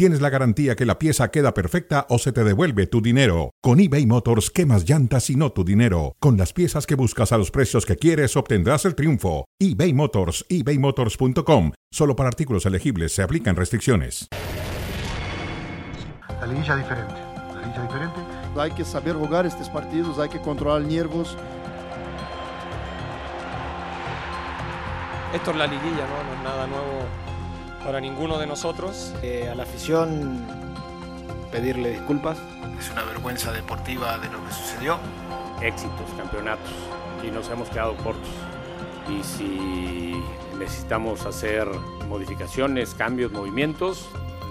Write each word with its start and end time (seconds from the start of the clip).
tienes 0.00 0.22
la 0.22 0.30
garantía 0.30 0.76
que 0.76 0.86
la 0.86 0.98
pieza 0.98 1.30
queda 1.30 1.52
perfecta 1.52 2.06
o 2.08 2.16
se 2.16 2.32
te 2.32 2.42
devuelve 2.42 2.86
tu 2.86 3.02
dinero. 3.02 3.50
Con 3.60 3.80
eBay 3.80 4.06
Motors, 4.06 4.50
quemas 4.50 4.88
llantas 4.88 5.28
y 5.28 5.36
no 5.36 5.52
tu 5.52 5.62
dinero. 5.62 6.16
Con 6.20 6.38
las 6.38 6.54
piezas 6.54 6.86
que 6.86 6.94
buscas 6.94 7.32
a 7.32 7.36
los 7.36 7.50
precios 7.50 7.84
que 7.84 7.96
quieres, 7.96 8.34
obtendrás 8.34 8.86
el 8.86 8.94
triunfo. 8.94 9.44
eBay 9.58 9.92
Motors, 9.92 10.46
ebaymotors.com. 10.48 11.72
Solo 11.90 12.16
para 12.16 12.30
artículos 12.30 12.64
elegibles 12.64 13.12
se 13.12 13.22
aplican 13.22 13.56
restricciones. 13.56 14.26
La 16.40 16.46
liguilla 16.46 16.76
diferente. 16.76 17.14
La 17.54 17.60
liguilla 17.60 17.82
diferente. 17.82 18.20
Hay 18.56 18.70
que 18.70 18.86
saber 18.86 19.16
jugar 19.16 19.44
estos 19.44 19.68
partidos, 19.68 20.18
hay 20.18 20.30
que 20.30 20.40
controlar 20.40 20.80
nervios. 20.80 21.36
Esto 25.34 25.50
es 25.50 25.56
la 25.58 25.66
liguilla, 25.66 26.06
¿no? 26.08 26.24
No 26.24 26.38
es 26.38 26.42
nada 26.42 26.66
nuevo 26.66 27.29
para 27.84 28.00
ninguno 28.00 28.38
de 28.38 28.46
nosotros. 28.46 29.12
Eh, 29.22 29.48
a 29.50 29.54
la 29.54 29.64
afición 29.64 30.46
pedirle 31.50 31.90
disculpas. 31.90 32.38
Es 32.78 32.90
una 32.90 33.02
vergüenza 33.02 33.52
deportiva 33.52 34.18
de 34.18 34.28
lo 34.30 34.44
que 34.44 34.52
sucedió. 34.52 34.98
Éxitos, 35.60 36.08
campeonatos. 36.16 36.70
Y 37.22 37.30
nos 37.30 37.48
hemos 37.50 37.68
quedado 37.68 37.96
cortos. 37.96 38.30
Y 39.08 39.22
si 39.22 40.22
necesitamos 40.58 41.26
hacer 41.26 41.66
modificaciones, 42.08 42.94
cambios, 42.94 43.32
movimientos, 43.32 44.06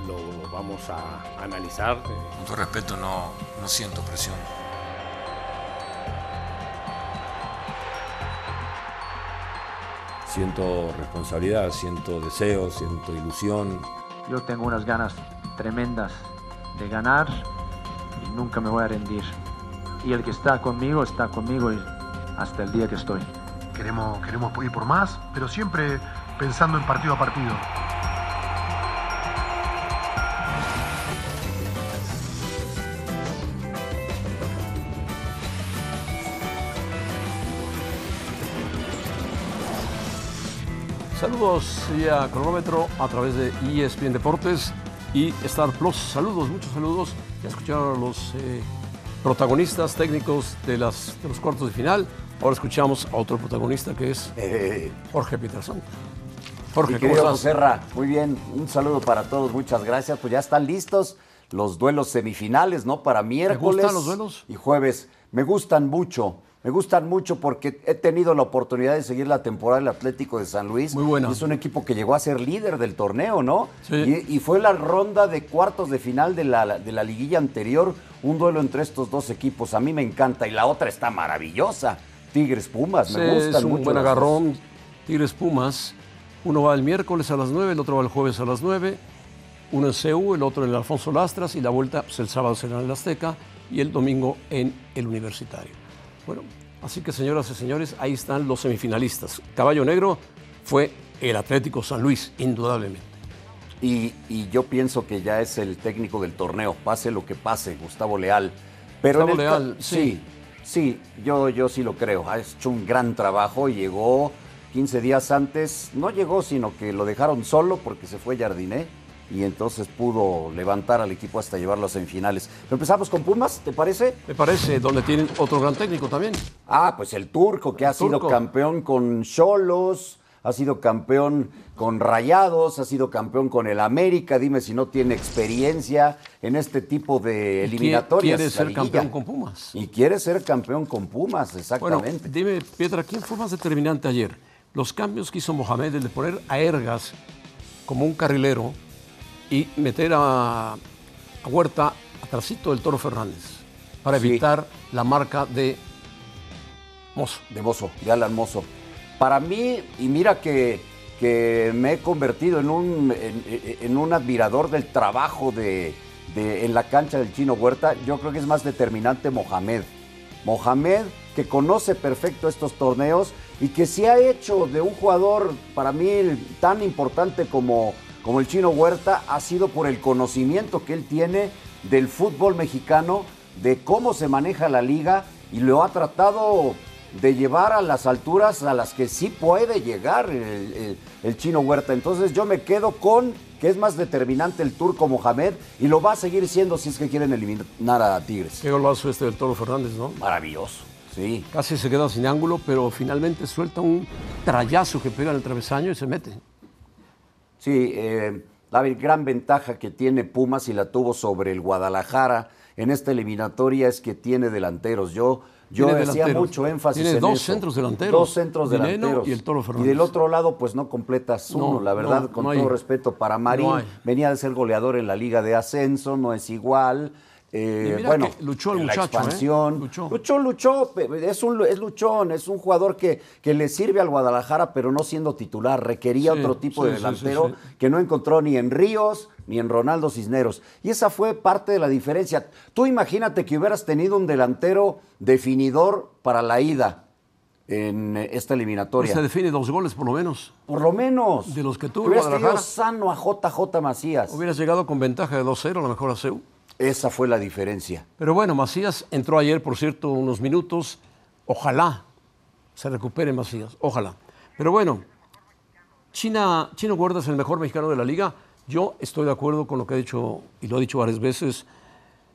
lo 0.08 0.50
vamos 0.52 0.90
a 0.90 1.24
analizar. 1.42 2.02
Con 2.04 2.46
todo 2.46 2.56
respeto, 2.58 2.98
no, 2.98 3.32
no 3.62 3.68
siento 3.68 4.02
presión. 4.02 4.36
Siento 10.30 10.94
responsabilidad, 10.96 11.72
siento 11.72 12.20
deseo, 12.22 12.70
siento 12.70 13.12
ilusión. 13.12 13.82
Yo 14.30 14.40
tengo 14.44 14.68
unas 14.68 14.86
ganas 14.86 15.16
tremendas 15.58 16.14
de 16.78 16.88
ganar 16.88 17.28
y 18.24 18.30
nunca 18.36 18.62
me 18.62 18.70
voy 18.70 18.84
a 18.84 18.88
rendir. 18.90 19.24
Y 20.06 20.14
el 20.14 20.24
que 20.24 20.30
está 20.30 20.62
conmigo 20.62 21.02
está 21.02 21.30
conmigo 21.30 21.72
hasta 22.38 22.62
el 22.62 22.72
día 22.72 22.88
que 22.88 22.94
estoy. 22.94 23.22
Queremos, 23.74 24.24
queremos 24.24 24.54
ir 24.64 24.72
por 24.72 24.86
más, 24.86 25.20
pero 25.34 25.48
siempre 25.48 26.00
pensando 26.38 26.78
en 26.78 26.86
partido 26.86 27.16
a 27.16 27.18
partido. 27.18 27.79
Saludos 41.20 41.82
a 42.10 42.30
cronómetro 42.30 42.88
a 42.98 43.08
través 43.10 43.36
de 43.36 43.52
ESPN 43.68 44.14
Deportes 44.14 44.72
y 45.14 45.34
Star 45.44 45.70
Plus. 45.72 45.98
Saludos, 45.98 46.48
muchos 46.48 46.72
saludos. 46.72 47.10
Ya 47.44 47.50
escucharon 47.50 47.98
a 47.98 48.00
los 48.00 48.34
eh, 48.38 48.62
protagonistas 49.22 49.96
técnicos 49.96 50.56
de, 50.66 50.78
las, 50.78 51.22
de 51.22 51.28
los 51.28 51.42
cuartos 51.42 51.68
de 51.68 51.74
final. 51.74 52.08
Ahora 52.42 52.54
escuchamos 52.54 53.06
a 53.12 53.18
otro 53.18 53.38
protagonista 53.38 53.94
que 53.94 54.12
es 54.12 54.32
Eh, 54.38 54.94
Jorge 55.12 55.38
Peterson. 55.38 55.82
Jorge, 56.74 56.94
Jorge, 56.94 57.08
¿cómo 57.10 57.18
estás? 57.18 57.40
Serra, 57.42 57.82
muy 57.96 58.08
bien, 58.08 58.38
un 58.56 58.70
saludo 58.70 59.02
para 59.02 59.24
todos, 59.24 59.52
muchas 59.52 59.84
gracias. 59.84 60.18
Pues 60.20 60.32
ya 60.32 60.40
están 60.40 60.66
listos 60.66 61.18
los 61.52 61.78
duelos 61.78 62.08
semifinales, 62.08 62.86
¿no? 62.86 63.04
Para 63.04 63.24
miércoles 63.24 63.84
gustan 63.84 63.94
los 63.94 64.06
duelos? 64.06 64.46
y 64.48 64.56
jueves. 64.56 65.10
Me 65.34 65.44
gustan 65.44 65.90
mucho, 65.90 66.38
me 66.62 66.72
gustan 66.72 67.08
mucho 67.08 67.38
porque 67.38 67.80
he 67.86 67.94
tenido 67.96 68.36
la 68.36 68.42
oportunidad 68.42 68.96
de 68.96 69.02
seguir 69.04 69.28
la 69.28 69.42
temporada 69.44 69.80
del 69.80 69.88
Atlético 69.88 70.40
de 70.40 70.46
San 70.46 70.68
Luis. 70.68 70.94
Muy 70.94 71.06
buena. 71.06 71.30
Y 71.30 71.32
Es 71.32 71.42
un 71.42 71.54
equipo 71.54 71.86
que 71.86 71.96
llegó 71.96 72.16
a 72.16 72.20
ser 72.20 72.42
líder 72.42 72.78
del 72.78 72.96
torneo, 72.96 73.42
¿no? 73.42 73.70
Sí. 73.84 74.26
Y, 74.28 74.36
y 74.36 74.40
fue 74.40 74.60
la 74.60 74.74
ronda 74.74 75.28
de 75.28 75.46
cuartos 75.46 75.90
de 75.90 76.00
final 76.00 76.36
de 76.36 76.44
la, 76.44 76.78
de 76.80 76.92
la 76.92 77.04
liguilla 77.06 77.38
anterior, 77.38 77.96
un 78.24 78.38
duelo 78.38 78.60
entre 78.60 78.82
estos 78.82 79.10
dos 79.10 79.30
equipos. 79.30 79.74
A 79.74 79.80
mí 79.80 79.94
me 79.94 80.02
encanta 80.02 80.48
y 80.48 80.52
la 80.52 80.66
otra 80.66 80.90
está 80.90 81.10
maravillosa. 81.10 81.98
Tigres 82.34 82.68
Pumas, 82.68 83.16
me 83.16 83.26
Sí, 83.26 83.36
gustan 83.36 83.56
es 83.56 83.64
un 83.64 83.72
mucho. 83.72 83.84
buen 83.86 83.98
agarrón. 83.98 84.54
Tigres 85.08 85.32
Pumas. 85.34 85.94
Uno 86.44 86.64
va 86.64 86.74
el 86.76 86.84
miércoles 86.84 87.32
a 87.32 87.38
las 87.38 87.50
9, 87.50 87.72
el 87.74 87.80
otro 87.80 87.96
va 87.96 88.02
el 88.04 88.10
jueves 88.10 88.40
a 88.40 88.46
las 88.46 88.62
9. 88.62 88.98
Uno 89.72 89.88
en 89.88 89.94
CEU, 89.94 90.36
el 90.36 90.44
otro 90.44 90.64
en 90.66 90.72
el 90.72 90.76
Alfonso 90.76 91.12
Lastras 91.12 91.56
y 91.56 91.62
la 91.62 91.70
vuelta 91.70 92.02
pues, 92.02 92.20
el 92.20 92.28
sábado 92.28 92.54
será 92.56 92.80
en 92.80 92.86
el 92.86 92.92
Azteca 92.92 93.36
y 93.72 93.80
el 93.82 93.92
domingo 93.92 94.36
en 94.50 94.74
el 94.96 95.08
Universitario. 95.08 95.72
Bueno, 96.30 96.44
así 96.84 97.02
que 97.02 97.12
señoras 97.12 97.50
y 97.50 97.56
señores, 97.56 97.96
ahí 97.98 98.14
están 98.14 98.48
los 98.48 98.60
semifinalistas. 98.60 99.42
Caballo 99.56 99.84
Negro 99.84 100.20
fue 100.64 100.92
el 101.22 101.36
Atlético 101.36 101.82
San 101.82 102.04
Luis, 102.04 102.34
indudablemente. 102.38 103.02
Y, 103.82 104.14
y 104.30 104.48
yo 104.52 104.62
pienso 104.62 105.08
que 105.08 105.24
ya 105.24 105.42
es 105.42 105.58
el 105.58 105.78
técnico 105.78 106.22
del 106.22 106.34
torneo, 106.34 106.76
pase 106.84 107.10
lo 107.10 107.26
que 107.26 107.34
pase, 107.34 107.78
Gustavo 107.78 108.20
Leal. 108.20 108.52
Pero 109.02 109.26
Gustavo 109.26 109.42
Leal, 109.42 109.76
sí. 109.80 110.22
sí, 110.62 111.00
sí, 111.02 111.02
yo, 111.26 111.50
yo 111.50 111.68
sí 111.68 111.82
lo 111.82 111.94
creo. 111.94 112.30
Ha 112.30 112.38
hecho 112.38 112.70
un 112.70 112.86
gran 112.86 113.16
trabajo, 113.16 113.68
llegó 113.68 114.32
15 114.74 115.02
días 115.02 115.32
antes, 115.32 115.90
no 115.96 116.12
llegó, 116.12 116.44
sino 116.44 116.78
que 116.78 116.94
lo 116.94 117.06
dejaron 117.06 117.44
solo 117.44 117.78
porque 117.78 118.06
se 118.06 118.20
fue 118.20 118.38
Jardiné 118.38 118.86
y 119.32 119.44
entonces 119.44 119.88
pudo 119.88 120.52
levantar 120.56 121.02
al 121.02 121.12
equipo 121.12 121.40
hasta 121.40 121.58
llevarlo 121.58 121.86
a 121.86 121.90
semifinales. 121.90 122.50
Pero 122.64 122.76
empezamos 122.76 123.10
con 123.10 123.24
Pumas, 123.24 123.62
¿te 123.64 123.72
parece? 123.72 124.16
Me 124.28 124.36
parece, 124.36 124.80
donde 124.80 125.02
tienen 125.02 125.30
otro 125.38 125.60
gran 125.60 125.76
técnico 125.76 126.08
también. 126.08 126.34
Ah, 126.68 126.96
pues 126.98 127.14
el 127.14 127.30
turco, 127.30 127.76
que 127.76 127.86
ha 127.86 127.94
sido 127.94 128.20
campeón 128.28 128.82
con 128.82 129.24
Cholos, 129.24 130.20
ha 130.42 130.54
sido 130.54 130.80
campeón 130.80 131.50
con 131.76 132.00
Rayados, 132.00 132.80
ha 132.80 132.86
sido 132.86 133.10
campeón 133.10 133.50
con 133.50 133.68
el 133.68 133.80
América. 133.80 134.40
Dime 134.40 134.62
si 134.62 134.74
no 134.74 134.88
tiene 134.88 135.14
experiencia 135.16 136.18
en 136.42 136.56
este 136.56 136.82
tipo 136.82 137.20
de 137.20 137.66
eliminatorias. 137.66 138.38
Quiere 138.38 138.50
ser 138.52 138.74
campeón 138.74 139.10
con 139.10 139.26
Pumas. 139.26 139.72
Y 139.74 139.88
quiere 139.88 140.20
ser 140.20 140.44
campeón 140.44 140.86
con 140.86 141.08
Pumas, 141.08 141.50
Bueno, 141.52 141.60
exactamente. 141.60 142.30
dime, 142.30 142.60
Pietra, 142.78 143.04
¿quién 143.04 143.22
fue 143.22 143.38
más 143.38 143.52
determinante 143.52 144.08
ayer? 144.08 144.36
Los 144.74 144.94
cambios 144.94 145.30
que 145.32 145.40
hizo 145.40 145.54
Mohamed, 145.54 145.96
el 145.96 146.04
de 146.04 146.10
poner 146.10 146.42
a 146.48 146.60
Ergas 146.60 147.12
como 147.86 148.06
un 148.06 148.14
carrilero 148.14 148.74
y 149.50 149.68
meter 149.78 150.12
a, 150.14 150.74
a 150.74 151.48
Huerta 151.48 151.94
atrásito 152.24 152.72
del 152.72 152.82
Toro 152.82 152.98
Fernández 152.98 153.44
para 154.04 154.20
Sí. 154.20 154.28
evitar 154.30 154.68
la 154.92 155.04
marca 155.04 155.46
de 155.46 155.78
Mozo. 157.16 157.40
de 157.50 157.62
Mozo, 157.62 157.92
de 158.02 158.12
Alan 158.12 158.34
Mozo. 158.34 158.64
Para 159.18 159.40
mí, 159.40 159.80
y 160.00 160.08
mira 160.08 160.40
que, 160.40 160.80
que 161.20 161.72
me 161.76 161.94
he 161.94 162.00
convertido 162.00 162.60
en 162.60 162.70
un, 162.70 163.12
en, 163.12 163.44
en 163.82 163.98
un 163.98 164.14
admirador 164.14 164.70
del 164.70 164.86
trabajo 164.88 165.52
de, 165.52 165.94
de- 166.36 166.66
en 166.66 166.74
la 166.74 166.84
cancha 166.84 167.20
del 167.20 167.34
Chino 167.34 167.54
Huerta, 167.54 167.96
yo 168.06 168.18
creo 168.20 168.32
que 168.32 168.40
es 168.40 168.48
más 168.48 168.64
determinante 168.64 169.30
Mohamed. 169.30 169.82
Mohamed, 170.46 171.02
que 171.36 171.46
conoce 171.46 171.96
perfecto 171.96 172.48
estos 172.48 172.74
torneos 172.74 173.34
y 173.60 173.70
que 173.70 173.86
se 173.86 174.10
ha 174.10 174.18
hecho 174.20 174.68
de 174.68 174.80
un 174.80 174.92
jugador 174.94 175.54
para 175.76 175.92
mí 175.92 176.08
tan 176.62 176.82
importante 176.82 177.46
como, 177.46 177.94
como 178.24 178.40
el 178.40 178.48
Chino 178.48 178.70
Huerta, 178.70 179.24
ha 179.28 179.40
sido 179.40 179.68
por 179.70 179.88
el 179.88 180.00
conocimiento 180.02 180.84
que 180.86 180.94
él 180.94 181.06
tiene 181.08 181.50
del 181.84 182.08
fútbol 182.08 182.56
mexicano, 182.56 183.24
de 183.62 183.80
cómo 183.84 184.14
se 184.14 184.28
maneja 184.28 184.70
la 184.70 184.82
liga 184.82 185.26
y 185.52 185.60
lo 185.60 185.84
ha 185.84 185.90
tratado 185.90 186.76
de 187.22 187.34
llevar 187.34 187.74
a 187.74 187.82
las 187.82 188.06
alturas 188.06 188.62
a 188.62 188.74
las 188.76 188.94
que 188.94 189.08
sí 189.08 189.30
puede 189.30 189.82
llegar 189.82 190.30
el, 190.30 190.44
el- 190.74 190.98
el 191.24 191.38
chino 191.38 191.60
Huerta. 191.60 191.94
Entonces 191.94 192.34
yo 192.34 192.46
me 192.46 192.62
quedo 192.62 192.92
con 192.92 193.34
que 193.60 193.68
es 193.68 193.78
más 193.78 193.98
determinante 193.98 194.62
el 194.64 194.72
turco 194.74 195.08
Mohamed 195.08 195.54
y 195.80 195.88
lo 195.88 196.00
va 196.02 196.14
a 196.14 196.16
seguir 196.16 196.48
siendo 196.48 196.78
si 196.78 196.90
es 196.90 196.98
que 196.98 197.10
quieren 197.10 197.34
eliminar 197.34 198.02
a 198.02 198.22
Tigres. 198.22 198.60
Qué 198.62 198.70
golazo 198.72 199.10
este 199.10 199.26
del 199.26 199.34
Toro 199.34 199.56
Fernández, 199.56 199.94
¿no? 199.94 200.12
Maravilloso, 200.20 200.84
sí. 201.16 201.44
Casi 201.52 201.76
se 201.78 201.90
queda 201.90 202.08
sin 202.10 202.26
ángulo, 202.28 202.62
pero 202.66 202.90
finalmente 202.92 203.48
suelta 203.48 203.82
un 203.82 204.08
trayazo 204.46 205.02
que 205.02 205.10
pega 205.10 205.32
en 205.32 205.38
el 205.38 205.44
travesaño 205.44 205.92
y 205.92 205.96
se 205.96 206.06
mete. 206.08 206.32
Sí, 207.60 207.92
eh, 207.96 208.44
la 208.72 208.82
gran 208.84 209.24
ventaja 209.26 209.78
que 209.78 209.92
tiene 209.92 210.24
Pumas 210.24 210.68
y 210.70 210.74
la 210.74 210.92
tuvo 210.92 211.14
sobre 211.14 211.52
el 211.52 211.62
Guadalajara 211.62 212.50
en 212.78 212.90
esta 212.92 213.12
eliminatoria 213.12 213.88
es 213.88 214.02
que 214.02 214.16
tiene 214.16 214.50
delanteros. 214.50 215.14
Yo, 215.14 215.42
yo 215.70 215.86
Tiene 215.88 216.02
hacía 216.02 216.12
delanteros. 216.26 216.42
mucho 216.42 216.68
énfasis 216.68 217.04
Tiene 217.04 217.18
en 217.18 217.22
dos 217.22 217.34
eso. 217.42 217.52
centros 217.54 217.76
delanteros. 217.76 218.12
Dos 218.14 218.30
centros 218.34 218.70
Dineno 218.72 218.88
delanteros. 218.88 219.28
y 219.28 219.32
el 219.34 219.44
Toro 219.44 219.62
Fernández. 219.62 219.88
del 219.90 220.00
otro 220.02 220.28
lado, 220.30 220.58
pues 220.58 220.74
no 220.76 220.88
completas 220.90 221.52
uno, 221.52 221.74
No, 221.74 221.80
la 221.82 221.94
verdad, 221.94 222.22
no, 222.24 222.32
con 222.32 222.46
no 222.46 222.54
todo 222.54 222.62
hay. 222.64 222.68
respeto 222.70 223.16
para 223.16 223.38
Marín. 223.38 223.70
Venía 224.04 224.30
de 224.30 224.38
ser 224.38 224.54
goleador 224.54 224.96
en 224.98 225.06
la 225.08 225.16
Liga 225.16 225.42
de 225.42 225.56
Ascenso, 225.56 226.16
no 226.18 226.34
es 226.34 226.50
igual. 226.50 227.12
Eh, 227.52 228.04
bueno, 228.06 228.30
luchó 228.42 228.74
el 228.74 228.82
en 228.82 228.88
la 228.88 228.94
muchacho, 228.94 229.18
¿eh? 229.18 229.22
expansión. 229.22 229.80
Luchó. 229.80 230.38
luchó, 230.38 230.94
es 231.16 231.44
un, 231.44 231.66
es 231.66 231.80
luchón, 231.80 232.32
es 232.32 232.48
un 232.48 232.60
jugador 232.60 232.96
que, 232.96 233.22
que 233.42 233.54
le 233.54 233.70
sirve 233.70 234.00
al 234.00 234.10
Guadalajara, 234.10 234.72
pero 234.74 234.92
no 234.92 235.04
siendo 235.04 235.36
titular. 235.36 235.84
Requería 235.86 236.34
Sí, 236.34 236.40
otro 236.40 236.58
tipo 236.58 236.86
de 236.86 236.92
sí, 236.92 236.98
delantero 236.98 237.50
sí, 237.50 237.76
que 237.80 237.90
no 237.90 238.00
encontró 238.00 238.42
ni 238.42 238.58
en 238.58 238.70
Ríos 238.70 239.30
ni 239.48 239.58
en 239.58 239.68
Ronaldo 239.68 240.12
Cisneros. 240.12 240.62
Y 240.84 240.92
esa 240.92 241.10
fue 241.10 241.34
parte 241.34 241.72
de 241.72 241.80
la 241.80 241.88
diferencia. 241.88 242.48
Tú 242.74 242.86
imagínate 242.86 243.46
que 243.46 243.58
hubieras 243.58 243.84
tenido 243.84 244.16
un 244.16 244.28
delantero 244.28 245.00
definidor 245.18 246.12
para 246.22 246.44
la 246.44 246.62
ida 246.62 247.06
en 247.68 248.16
esta 248.18 248.54
eliminatoria. 248.54 249.14
Se 249.14 249.22
define 249.22 249.50
dos 249.50 249.72
goles 249.72 249.96
por 249.96 250.06
lo 250.06 250.14
menos. 250.14 250.54
Por 250.68 250.82
lo 250.82 250.92
menos. 250.92 251.56
De 251.56 251.64
los 251.64 251.78
que 251.80 251.90
tuvo 251.90 252.04
Que 252.06 252.10
hubieras 252.10 252.26
tenido 252.26 252.42
Guadalajara. 252.52 252.62
sano 252.62 253.12
a 253.12 253.16
JJ 253.16 253.82
Macías. 253.82 254.34
Hubieras 254.34 254.58
llegado 254.58 254.86
con 254.86 255.00
ventaja 255.00 255.36
de 255.38 255.44
2-0 255.44 255.78
a 255.78 255.82
lo 255.82 255.90
mejor 255.90 256.12
a 256.12 256.16
CEU. 256.16 256.42
Esa 256.80 257.10
fue 257.10 257.28
la 257.28 257.38
diferencia. 257.38 258.08
Pero 258.18 258.34
bueno, 258.34 258.56
Macías 258.56 259.06
entró 259.12 259.38
ayer, 259.38 259.62
por 259.62 259.78
cierto, 259.78 260.12
unos 260.12 260.40
minutos. 260.40 261.00
Ojalá 261.46 262.06
se 262.74 262.90
recupere 262.90 263.34
Macías, 263.34 263.76
ojalá. 263.82 264.16
Pero 264.58 264.72
bueno, 264.72 265.04
China, 266.14 266.72
Chino 266.76 266.94
Huerta 266.94 267.20
es 267.20 267.28
el 267.28 267.36
mejor 267.36 267.60
mexicano 267.60 267.90
de 267.90 267.98
la 267.98 268.06
liga. 268.06 268.34
Yo 268.66 268.96
estoy 269.00 269.26
de 269.26 269.32
acuerdo 269.32 269.68
con 269.68 269.78
lo 269.78 269.86
que 269.86 269.96
ha 269.96 269.98
dicho, 269.98 270.42
y 270.62 270.68
lo 270.68 270.78
ha 270.78 270.80
dicho 270.80 271.00
varias 271.00 271.20
veces, 271.20 271.66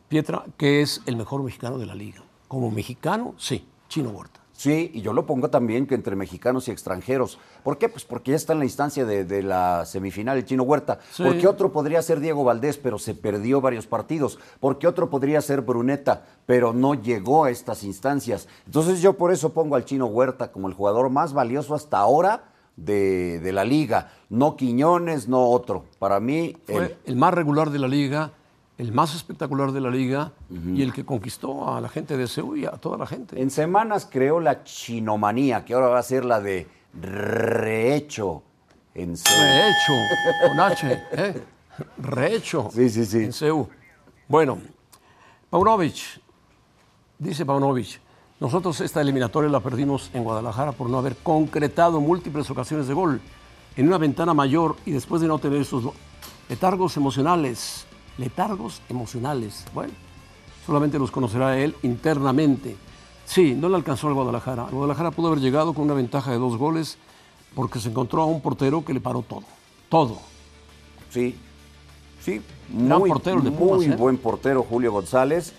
Pietra, 0.09 0.45
que 0.59 0.83
es 0.83 1.01
el 1.07 1.17
mejor 1.17 1.43
mexicano 1.43 1.79
de 1.79 1.87
la 1.87 1.95
liga. 1.95 2.23
Como 2.47 2.71
mexicano, 2.71 3.35
sí, 3.39 3.67
Chino 3.89 4.11
Huerta. 4.11 4.44
Sí, 4.57 4.91
y 4.95 5.03
yo 5.03 5.13
lo 5.13 5.27
pongo 5.27 5.51
también 5.51 5.87
que 5.87 5.97
entre 5.97 6.15
mexicanos 6.15 6.69
y 6.69 6.71
extranjeros. 6.71 7.39
¿Por 7.65 7.77
qué? 7.77 7.89
Pues 7.89 8.05
porque 8.05 8.31
ya 8.31 8.37
está 8.37 8.53
en 8.53 8.61
la 8.61 8.65
instancia 8.65 9.05
de, 9.05 9.25
de 9.25 9.43
la 9.43 9.85
semifinal 9.85 10.39
el 10.39 10.45
Chino 10.45 10.63
Huerta. 10.63 11.01
Sí. 11.11 11.25
Porque 11.25 11.49
otro 11.49 11.73
podría 11.73 12.01
ser 12.03 12.21
Diego 12.21 12.45
Valdés, 12.45 12.79
pero 12.79 12.99
se 12.99 13.15
perdió 13.15 13.61
varios 13.61 13.87
partidos. 13.87 14.39
Porque 14.61 14.87
otro 14.87 15.11
podría 15.11 15.41
ser 15.41 15.61
Bruneta, 15.63 16.25
pero 16.47 16.73
no 16.73 16.95
llegó 16.95 17.45
a 17.45 17.51
estas 17.51 17.83
instancias. 17.83 18.49
Entonces 18.65 19.03
yo 19.03 19.15
por 19.15 19.33
eso 19.33 19.53
pongo 19.53 19.75
al 19.75 19.85
Chino 19.85 20.07
Huerta 20.07 20.53
como 20.53 20.69
el 20.69 20.75
jugador 20.75 21.11
más 21.11 21.33
valioso 21.33 21.75
hasta 21.75 21.99
ahora 21.99 22.45
de, 22.77 23.41
de 23.41 23.53
la 23.53 23.65
liga. 23.65 24.13
No 24.31 24.57
Quiñones, 24.57 25.29
no 25.29 25.51
otro. 25.51 25.85
Para 25.99 26.21
mí, 26.21 26.57
Fue 26.67 26.97
el 27.05 27.17
más 27.17 27.35
regular 27.35 27.71
de 27.71 27.81
la 27.81 27.89
liga, 27.89 28.31
el 28.77 28.93
más 28.93 29.15
espectacular 29.15 29.73
de 29.73 29.81
la 29.81 29.91
liga 29.91 30.33
y 30.51 30.83
el 30.83 30.93
que 30.93 31.05
conquistó 31.05 31.73
a 31.75 31.81
la 31.81 31.89
gente 31.89 32.17
de 32.17 32.27
CEU 32.27 32.57
y 32.57 32.67
a 32.67 32.73
toda 32.73 32.99
la 32.99 33.07
gente. 33.07 33.41
En 33.41 33.51
semanas 33.51 34.09
creó 34.11 34.41
la 34.41 34.65
chinomanía, 34.65 35.65
que 35.65 35.75
ahora 35.75 35.89
va 35.89 35.99
a 36.01 36.03
ser 36.03 36.25
la 36.25 36.41
de 36.41 36.67
rehecho 37.01 38.43
en 38.95 39.17
serio. 39.17 39.43
Rehecho, 39.45 39.93
con 40.49 40.61
H, 40.61 41.03
¿eh? 41.13 41.43
Rehecho. 41.99 42.69
Sí, 42.73 42.89
sí, 42.89 43.05
sí. 43.05 43.25
En 43.25 43.33
CEU. 43.33 43.69
Bueno, 44.29 44.59
Paunovic, 45.51 46.21
dice 47.19 47.45
Paunovic, 47.45 48.01
nosotros 48.41 48.81
esta 48.81 49.01
eliminatoria 49.01 49.51
la 49.51 49.61
perdimos 49.61 50.11
en 50.15 50.25
Guadalajara 50.25 50.73
por 50.73 50.91
no 50.91 50.99
haber 50.99 51.17
concretado 51.17 52.01
múltiples 52.01 52.51
ocasiones 52.51 52.89
de 52.89 52.95
gol 52.95 53.21
en 53.77 53.87
una 53.87 53.99
ventana 53.99 54.35
mayor 54.35 54.77
y 54.85 54.93
después 54.93 55.23
de 55.23 55.29
no 55.29 55.39
tener 55.39 55.61
esos 55.61 55.85
letargos 56.49 56.97
emocionales. 56.97 57.87
Letargos 58.19 58.81
emocionales. 58.89 59.65
Bueno, 59.75 59.93
solamente 60.67 60.99
los 60.99 61.11
conocerá 61.11 61.59
él 61.59 61.75
internamente. 61.83 62.77
Sí, 63.27 63.55
no 63.55 63.69
le 63.69 63.77
alcanzó 63.77 64.09
al 64.09 64.15
Guadalajara. 64.15 64.67
El 64.69 64.75
Guadalajara 64.75 65.11
pudo 65.11 65.29
haber 65.29 65.41
llegado 65.41 65.73
con 65.73 65.85
una 65.85 65.95
ventaja 65.95 66.31
de 66.31 66.39
dos 66.39 66.57
goles 66.57 66.99
porque 67.55 67.79
se 67.79 67.89
encontró 67.89 68.23
a 68.23 68.27
un 68.27 68.41
portero 68.41 68.85
que 68.85 68.93
le 68.93 69.01
paró 69.01 69.23
todo. 69.23 69.45
Todo. 69.89 70.19
Sí, 71.11 71.37
sí, 72.21 72.41
muy, 72.69 73.09
portero 73.09 73.39
el 73.39 73.45
de 73.45 73.51
Pumas, 73.53 73.77
muy 73.77 73.87
¿eh? 73.87 73.97
buen 73.97 74.19
portero 74.19 74.63
Julio 74.69 74.93
González. 74.93 75.53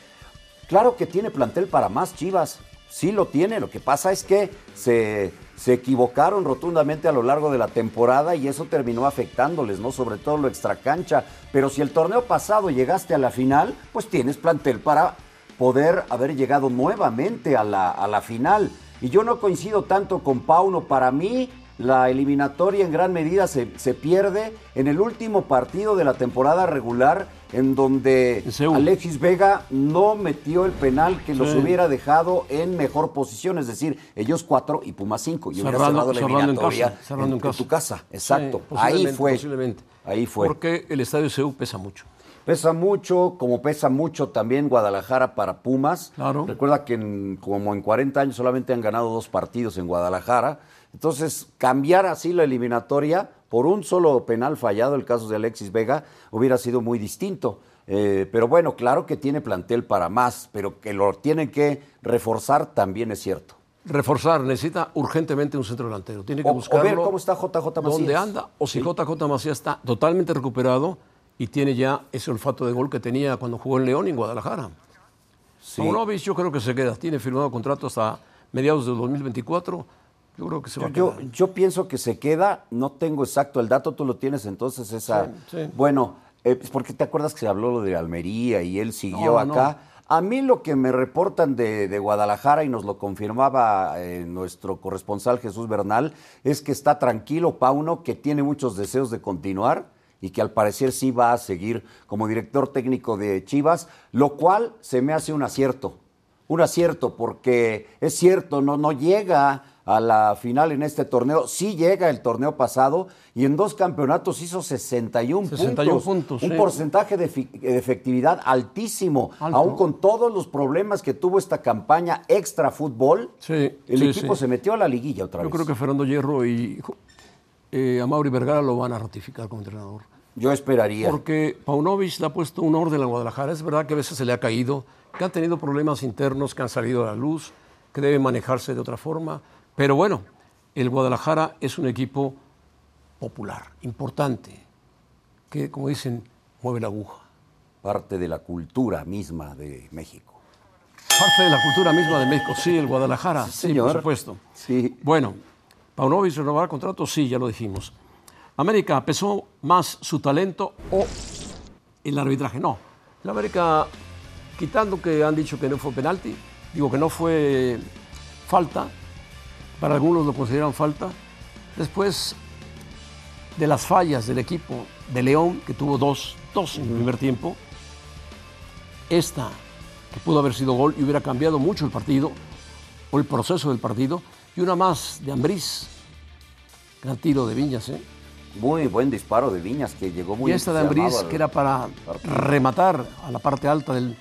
Claro 0.67 0.95
que 0.95 1.05
tiene 1.05 1.31
plantel 1.31 1.67
para 1.67 1.89
más 1.89 2.15
Chivas, 2.15 2.59
sí 2.95 3.11
lo 3.11 3.27
tiene. 3.27 3.59
Lo 3.59 3.69
que 3.69 3.81
pasa 3.81 4.13
es 4.13 4.23
que 4.23 4.49
se, 4.73 5.33
se 5.57 5.73
equivocaron 5.73 6.45
rotundamente 6.45 7.09
a 7.09 7.11
lo 7.11 7.23
largo 7.23 7.51
de 7.51 7.57
la 7.57 7.67
temporada 7.67 8.35
y 8.35 8.47
eso 8.47 8.65
terminó 8.65 9.05
afectándoles, 9.05 9.79
¿no? 9.79 9.91
Sobre 9.91 10.17
todo 10.17 10.37
lo 10.37 10.47
extracancha. 10.47 11.25
Pero 11.51 11.69
si 11.69 11.81
el 11.81 11.91
torneo 11.91 12.23
pasado 12.23 12.69
llegaste 12.69 13.13
a 13.13 13.17
la 13.17 13.31
final, 13.31 13.75
pues 13.91 14.07
tienes 14.07 14.37
plantel 14.37 14.79
para 14.79 15.15
poder 15.57 16.05
haber 16.09 16.37
llegado 16.37 16.69
nuevamente 16.69 17.57
a 17.57 17.65
la, 17.65 17.91
a 17.91 18.07
la 18.07 18.21
final. 18.21 18.71
Y 19.01 19.09
yo 19.09 19.25
no 19.25 19.41
coincido 19.41 19.83
tanto 19.83 20.19
con 20.19 20.39
Pauno. 20.39 20.85
Para 20.85 21.11
mí, 21.11 21.49
la 21.77 22.09
eliminatoria 22.09 22.85
en 22.85 22.91
gran 22.91 23.11
medida 23.13 23.47
se, 23.47 23.67
se 23.77 23.93
pierde 23.93 24.53
en 24.75 24.87
el 24.87 24.99
último 25.01 25.43
partido 25.43 25.95
de 25.95 26.03
la 26.05 26.13
temporada 26.13 26.65
regular, 26.65 27.27
en 27.51 27.75
donde 27.75 28.43
Alexis 28.73 29.19
Vega 29.19 29.63
no 29.69 30.15
metió 30.15 30.65
el 30.65 30.71
penal 30.71 31.21
que 31.25 31.35
los 31.35 31.53
hubiera 31.55 31.87
dejado 31.87 32.45
en 32.49 32.75
mejor 32.77 33.11
posición, 33.13 33.57
es 33.57 33.67
decir, 33.67 33.97
ellos 34.15 34.43
cuatro 34.43 34.81
y 34.83 34.93
Pumas 34.93 35.21
cinco. 35.21 35.51
Y 35.51 35.55
hubiera 35.61 35.77
cerrado 35.77 36.11
la 36.13 36.19
en 36.19 36.25
eliminatoria 36.25 36.89
casa, 36.91 37.03
cerrando 37.03 37.35
en 37.35 37.41
casa. 37.41 37.57
tu 37.57 37.67
casa. 37.67 38.03
Exacto. 38.11 38.61
Sí, 38.69 38.75
Ahí 38.77 39.07
fue. 39.07 39.33
posiblemente. 39.33 39.83
Ahí 40.05 40.25
fue. 40.25 40.47
Porque 40.47 40.85
el 40.89 40.99
estadio 41.01 41.29
CEU 41.29 41.53
pesa 41.53 41.77
mucho. 41.77 42.05
Pesa 42.45 42.73
mucho, 42.73 43.35
como 43.39 43.61
pesa 43.63 43.89
mucho 43.89 44.29
también 44.29 44.69
Guadalajara 44.69 45.33
para 45.33 45.63
Pumas. 45.63 46.11
Claro. 46.15 46.45
Recuerda 46.45 46.85
que 46.85 46.93
en- 46.93 47.37
como 47.37 47.73
en 47.73 47.81
40 47.81 48.21
años 48.21 48.35
solamente 48.35 48.71
han 48.71 48.81
ganado 48.81 49.09
dos 49.09 49.27
partidos 49.29 49.77
en 49.79 49.87
Guadalajara. 49.87 50.59
Entonces, 51.05 51.47
cambiar 51.57 52.05
así 52.05 52.31
la 52.31 52.45
eliminatoria 52.45 53.29
por 53.49 53.65
un 53.65 53.83
solo 53.83 54.25
penal 54.25 54.55
fallado, 54.55 54.95
el 54.95 55.03
caso 55.03 55.27
de 55.27 55.35
Alexis 55.35 55.73
Vega, 55.73 56.05
hubiera 56.31 56.57
sido 56.57 56.79
muy 56.79 56.97
distinto. 56.97 57.59
Eh, 57.85 58.29
pero 58.31 58.47
bueno, 58.47 58.77
claro 58.77 59.05
que 59.05 59.17
tiene 59.17 59.41
plantel 59.41 59.83
para 59.83 60.07
más, 60.07 60.49
pero 60.53 60.79
que 60.79 60.93
lo 60.93 61.13
tienen 61.15 61.51
que 61.51 61.83
reforzar 62.01 62.67
también 62.73 63.11
es 63.11 63.19
cierto. 63.19 63.55
Reforzar, 63.83 64.39
necesita 64.39 64.91
urgentemente 64.93 65.57
un 65.57 65.65
centro 65.65 65.87
delantero. 65.87 66.23
Tiene 66.23 66.43
que 66.43 66.47
O- 66.47 66.51
o 66.51 66.55
buscarlo. 66.55 66.85
ver 66.85 66.95
cómo 66.95 67.17
está 67.17 67.33
JJ 67.35 67.81
Macías. 67.81 67.83
¿Dónde 67.83 68.15
anda? 68.15 68.49
O 68.57 68.65
si 68.65 68.79
JJ 68.81 69.27
Macías 69.27 69.57
está 69.57 69.81
totalmente 69.85 70.33
recuperado 70.33 70.97
y 71.37 71.47
tiene 71.47 71.75
ya 71.75 72.05
ese 72.13 72.31
olfato 72.31 72.65
de 72.65 72.71
gol 72.71 72.89
que 72.89 73.01
tenía 73.01 73.35
cuando 73.35 73.57
jugó 73.57 73.79
en 73.79 73.85
León 73.85 74.07
y 74.07 74.11
en 74.11 74.15
Guadalajara. 74.15 74.69
Sí. 75.61 75.81
Paunovic 75.81 76.19
yo 76.21 76.33
creo 76.35 76.53
que 76.53 76.61
se 76.61 76.73
queda. 76.73 76.95
Tiene 76.95 77.19
firmado 77.19 77.51
contrato 77.51 77.87
hasta 77.87 78.17
mediados 78.53 78.85
del 78.85 78.95
2024. 78.95 79.85
Yo 80.37 80.47
creo 80.47 80.61
que 80.61 80.69
se 80.69 80.79
va 80.79 80.89
Yo, 80.89 81.11
a 81.11 81.17
quedar. 81.17 81.31
yo 81.31 81.53
pienso 81.53 81.87
que 81.87 81.97
se 81.97 82.19
queda, 82.19 82.65
no 82.71 82.91
tengo 82.91 83.23
exacto 83.23 83.59
el 83.59 83.69
dato, 83.69 83.93
tú 83.93 84.05
lo 84.05 84.17
tienes 84.17 84.45
entonces 84.45 84.91
esa... 84.91 85.25
Sí, 85.25 85.31
sí. 85.51 85.71
Bueno, 85.75 86.15
eh, 86.43 86.59
porque 86.71 86.93
te 86.93 87.03
acuerdas 87.03 87.33
que 87.33 87.41
se 87.41 87.47
habló 87.47 87.71
lo 87.71 87.81
de 87.81 87.95
Almería 87.95 88.61
y 88.61 88.79
él 88.79 88.93
siguió 88.93 89.31
No, 89.31 89.39
acá. 89.39 89.77
A 90.07 90.21
mí 90.21 90.41
lo 90.43 90.61
que 90.61 90.75
me 90.75 90.91
reportan 90.91 91.55
de, 91.55 91.87
de 91.87 91.99
Guadalajara 91.99 92.63
y 92.63 92.69
nos 92.69 92.85
lo 92.85 92.99
confirmaba 92.99 93.95
eh, 93.99 94.23
nuestro 94.27 94.79
corresponsal 94.79 95.39
Jesús 95.39 95.67
Bernal 95.67 96.13
es 96.43 96.61
que 96.61 96.71
está 96.71 96.99
tranquilo 96.99 97.57
Pauno, 97.57 98.03
que 98.03 98.13
tiene 98.13 98.43
muchos 98.43 98.77
deseos 98.77 99.09
de 99.09 99.19
continuar 99.19 99.87
y 100.21 100.29
que 100.29 100.41
al 100.41 100.51
parecer 100.51 100.91
sí 100.91 101.09
va 101.09 101.33
a 101.33 101.37
seguir 101.39 101.83
como 102.05 102.27
director 102.27 102.67
técnico 102.67 103.17
de 103.17 103.43
Chivas, 103.45 103.87
lo 104.11 104.35
cual 104.35 104.73
se 104.81 105.01
me 105.01 105.13
hace 105.13 105.33
un 105.33 105.41
acierto 105.41 105.97
un 106.47 106.61
acierto, 106.61 107.15
porque 107.15 107.87
es 108.01 108.15
cierto, 108.15 108.61
no, 108.61 108.77
no 108.77 108.91
llega 108.91 109.63
a 109.85 109.99
la 109.99 110.35
final 110.35 110.71
en 110.71 110.81
este 110.81 111.05
torneo, 111.05 111.47
sí 111.47 111.75
llega 111.75 112.09
el 112.09 112.21
torneo 112.21 112.57
pasado 112.57 113.07
y 113.35 113.45
en 113.45 113.55
dos 113.55 113.75
campeonatos 113.75 114.41
hizo 114.41 114.63
61, 114.63 115.49
61 115.49 115.91
puntos, 115.91 116.03
puntos, 116.03 116.43
un 116.43 116.49
sí. 116.49 116.57
porcentaje 116.57 117.17
de, 117.17 117.25
efectividad 117.61 118.41
altísimo, 118.43 119.31
Alto. 119.39 119.57
aún 119.57 119.75
con 119.75 120.01
todos 120.01 120.33
los 120.33 120.47
problemas 120.47 121.03
que 121.03 121.13
tuvo 121.13 121.37
esta 121.37 121.61
campaña 121.61 122.23
extra 122.27 122.71
fútbol, 122.71 123.31
Sí, 123.37 123.53
el 123.53 123.99
sí, 123.99 124.09
equipo 124.09 124.35
se 124.35 124.47
metió 124.47 124.73
a 124.73 124.77
la 124.77 124.87
liguilla 124.87 125.25
otra 125.25 125.41
Yo 125.43 125.49
vez. 125.49 125.53
creo 125.53 125.65
que 125.67 125.75
Fernando 125.75 126.03
Hierro 126.03 126.45
y 126.45 126.81
eh, 127.71 128.03
Vergara 128.31 128.61
lo 128.61 128.77
van 128.77 128.93
a 128.93 128.99
ratificar 128.99 129.47
como 129.47 129.61
entrenador. 129.61 130.03
Yo 130.35 130.51
esperaría. 130.51 131.09
Porque 131.09 131.57
Paunovic 131.63 132.19
le 132.19 132.25
ha 132.25 132.33
puesto 132.33 132.61
un 132.61 132.75
orden 132.75 133.01
a 133.01 133.05
Guadalajara. 133.05 133.51
Es 133.51 133.63
verdad 133.63 133.85
que 133.85 133.93
a 133.93 133.97
veces 133.97 134.17
se 134.17 134.25
le 134.25 134.33
ha 134.33 134.39
caído, 134.39 134.85
que 135.17 135.23
ha 135.23 135.29
tenido 135.29 135.57
problemas 135.57 136.03
internos 136.03 136.53
que 136.55 136.61
han 136.61 136.69
salido 136.69 137.03
a 137.03 137.07
la 137.07 137.15
luz, 137.15 137.53
que 137.93 138.01
debe 138.01 138.19
manejarse 138.19 138.73
de 138.73 138.81
otra 138.81 138.97
forma. 138.97 139.41
Pero 139.75 139.95
bueno, 139.95 140.21
el 140.73 140.89
Guadalajara 140.89 141.55
es 141.59 141.77
un 141.77 141.87
equipo 141.87 142.33
popular, 143.19 143.73
importante, 143.81 144.63
que, 145.49 145.69
como 145.69 145.89
dicen, 145.89 146.23
mueve 146.61 146.79
la 146.79 146.87
aguja. 146.87 147.21
Parte 147.81 148.17
de 148.17 148.27
la 148.27 148.39
cultura 148.39 149.05
misma 149.05 149.53
de 149.55 149.87
México. 149.91 150.33
Parte 151.07 151.43
de 151.43 151.49
la 151.49 151.61
cultura 151.61 151.93
misma 151.93 152.19
de 152.19 152.25
México. 152.25 152.53
Sí, 152.55 152.77
el 152.77 152.87
Guadalajara, 152.87 153.45
sí, 153.45 153.67
señor. 153.67 153.87
por 153.87 154.01
supuesto. 154.01 154.37
Sí. 154.53 154.97
Bueno, 155.03 155.35
Paunovic 155.93 156.35
renovará 156.35 156.67
contrato, 156.67 157.05
sí, 157.05 157.27
ya 157.27 157.37
lo 157.37 157.47
dijimos. 157.47 157.93
América, 158.57 159.03
¿pesó 159.05 159.45
más 159.61 159.97
su 160.01 160.19
talento 160.19 160.73
o 160.91 161.05
el 162.03 162.17
arbitraje? 162.17 162.59
No. 162.59 162.77
El 163.23 163.29
América, 163.29 163.87
quitando 164.57 165.01
que 165.01 165.23
han 165.23 165.35
dicho 165.35 165.59
que 165.59 165.67
no 165.67 165.77
fue 165.77 165.91
penalti, 165.91 166.35
digo 166.73 166.89
que 166.89 166.97
no 166.97 167.09
fue 167.09 167.79
falta, 168.47 168.87
para 169.79 169.95
algunos 169.95 170.25
lo 170.25 170.33
consideran 170.33 170.73
falta. 170.73 171.09
Después 171.75 172.35
de 173.57 173.67
las 173.67 173.85
fallas 173.85 174.27
del 174.27 174.39
equipo 174.39 174.85
de 175.13 175.23
León, 175.23 175.61
que 175.65 175.73
tuvo 175.73 175.97
dos, 175.97 176.35
dos 176.53 176.77
en 176.77 176.83
el 176.83 176.95
primer 176.95 177.17
tiempo, 177.17 177.55
esta, 179.09 179.49
que 180.13 180.19
pudo 180.19 180.39
haber 180.39 180.53
sido 180.53 180.73
gol 180.73 180.95
y 180.97 181.03
hubiera 181.03 181.21
cambiado 181.21 181.59
mucho 181.59 181.85
el 181.85 181.91
partido, 181.91 182.31
o 183.11 183.19
el 183.19 183.25
proceso 183.25 183.69
del 183.69 183.79
partido, 183.79 184.21
y 184.55 184.61
una 184.61 184.75
más 184.75 185.19
de 185.23 185.31
Ambriz, 185.31 185.87
gran 187.03 187.17
tiro 187.17 187.45
de 187.45 187.55
Viñas, 187.55 187.89
¿eh? 187.89 188.01
Muy 188.59 188.87
buen 188.87 189.11
disparo 189.11 189.51
de 189.51 189.59
Viñas 189.59 189.93
que 189.95 190.11
llegó 190.11 190.37
muy 190.37 190.51
Y 190.51 190.55
esta 190.55 190.71
de 190.71 190.79
Ambriz, 190.79 191.23
que 191.29 191.35
era 191.35 191.49
para 191.49 191.89
rematar 192.23 193.05
a 193.23 193.29
la 193.29 193.39
parte 193.39 193.67
alta 193.67 193.93
del 193.93 194.17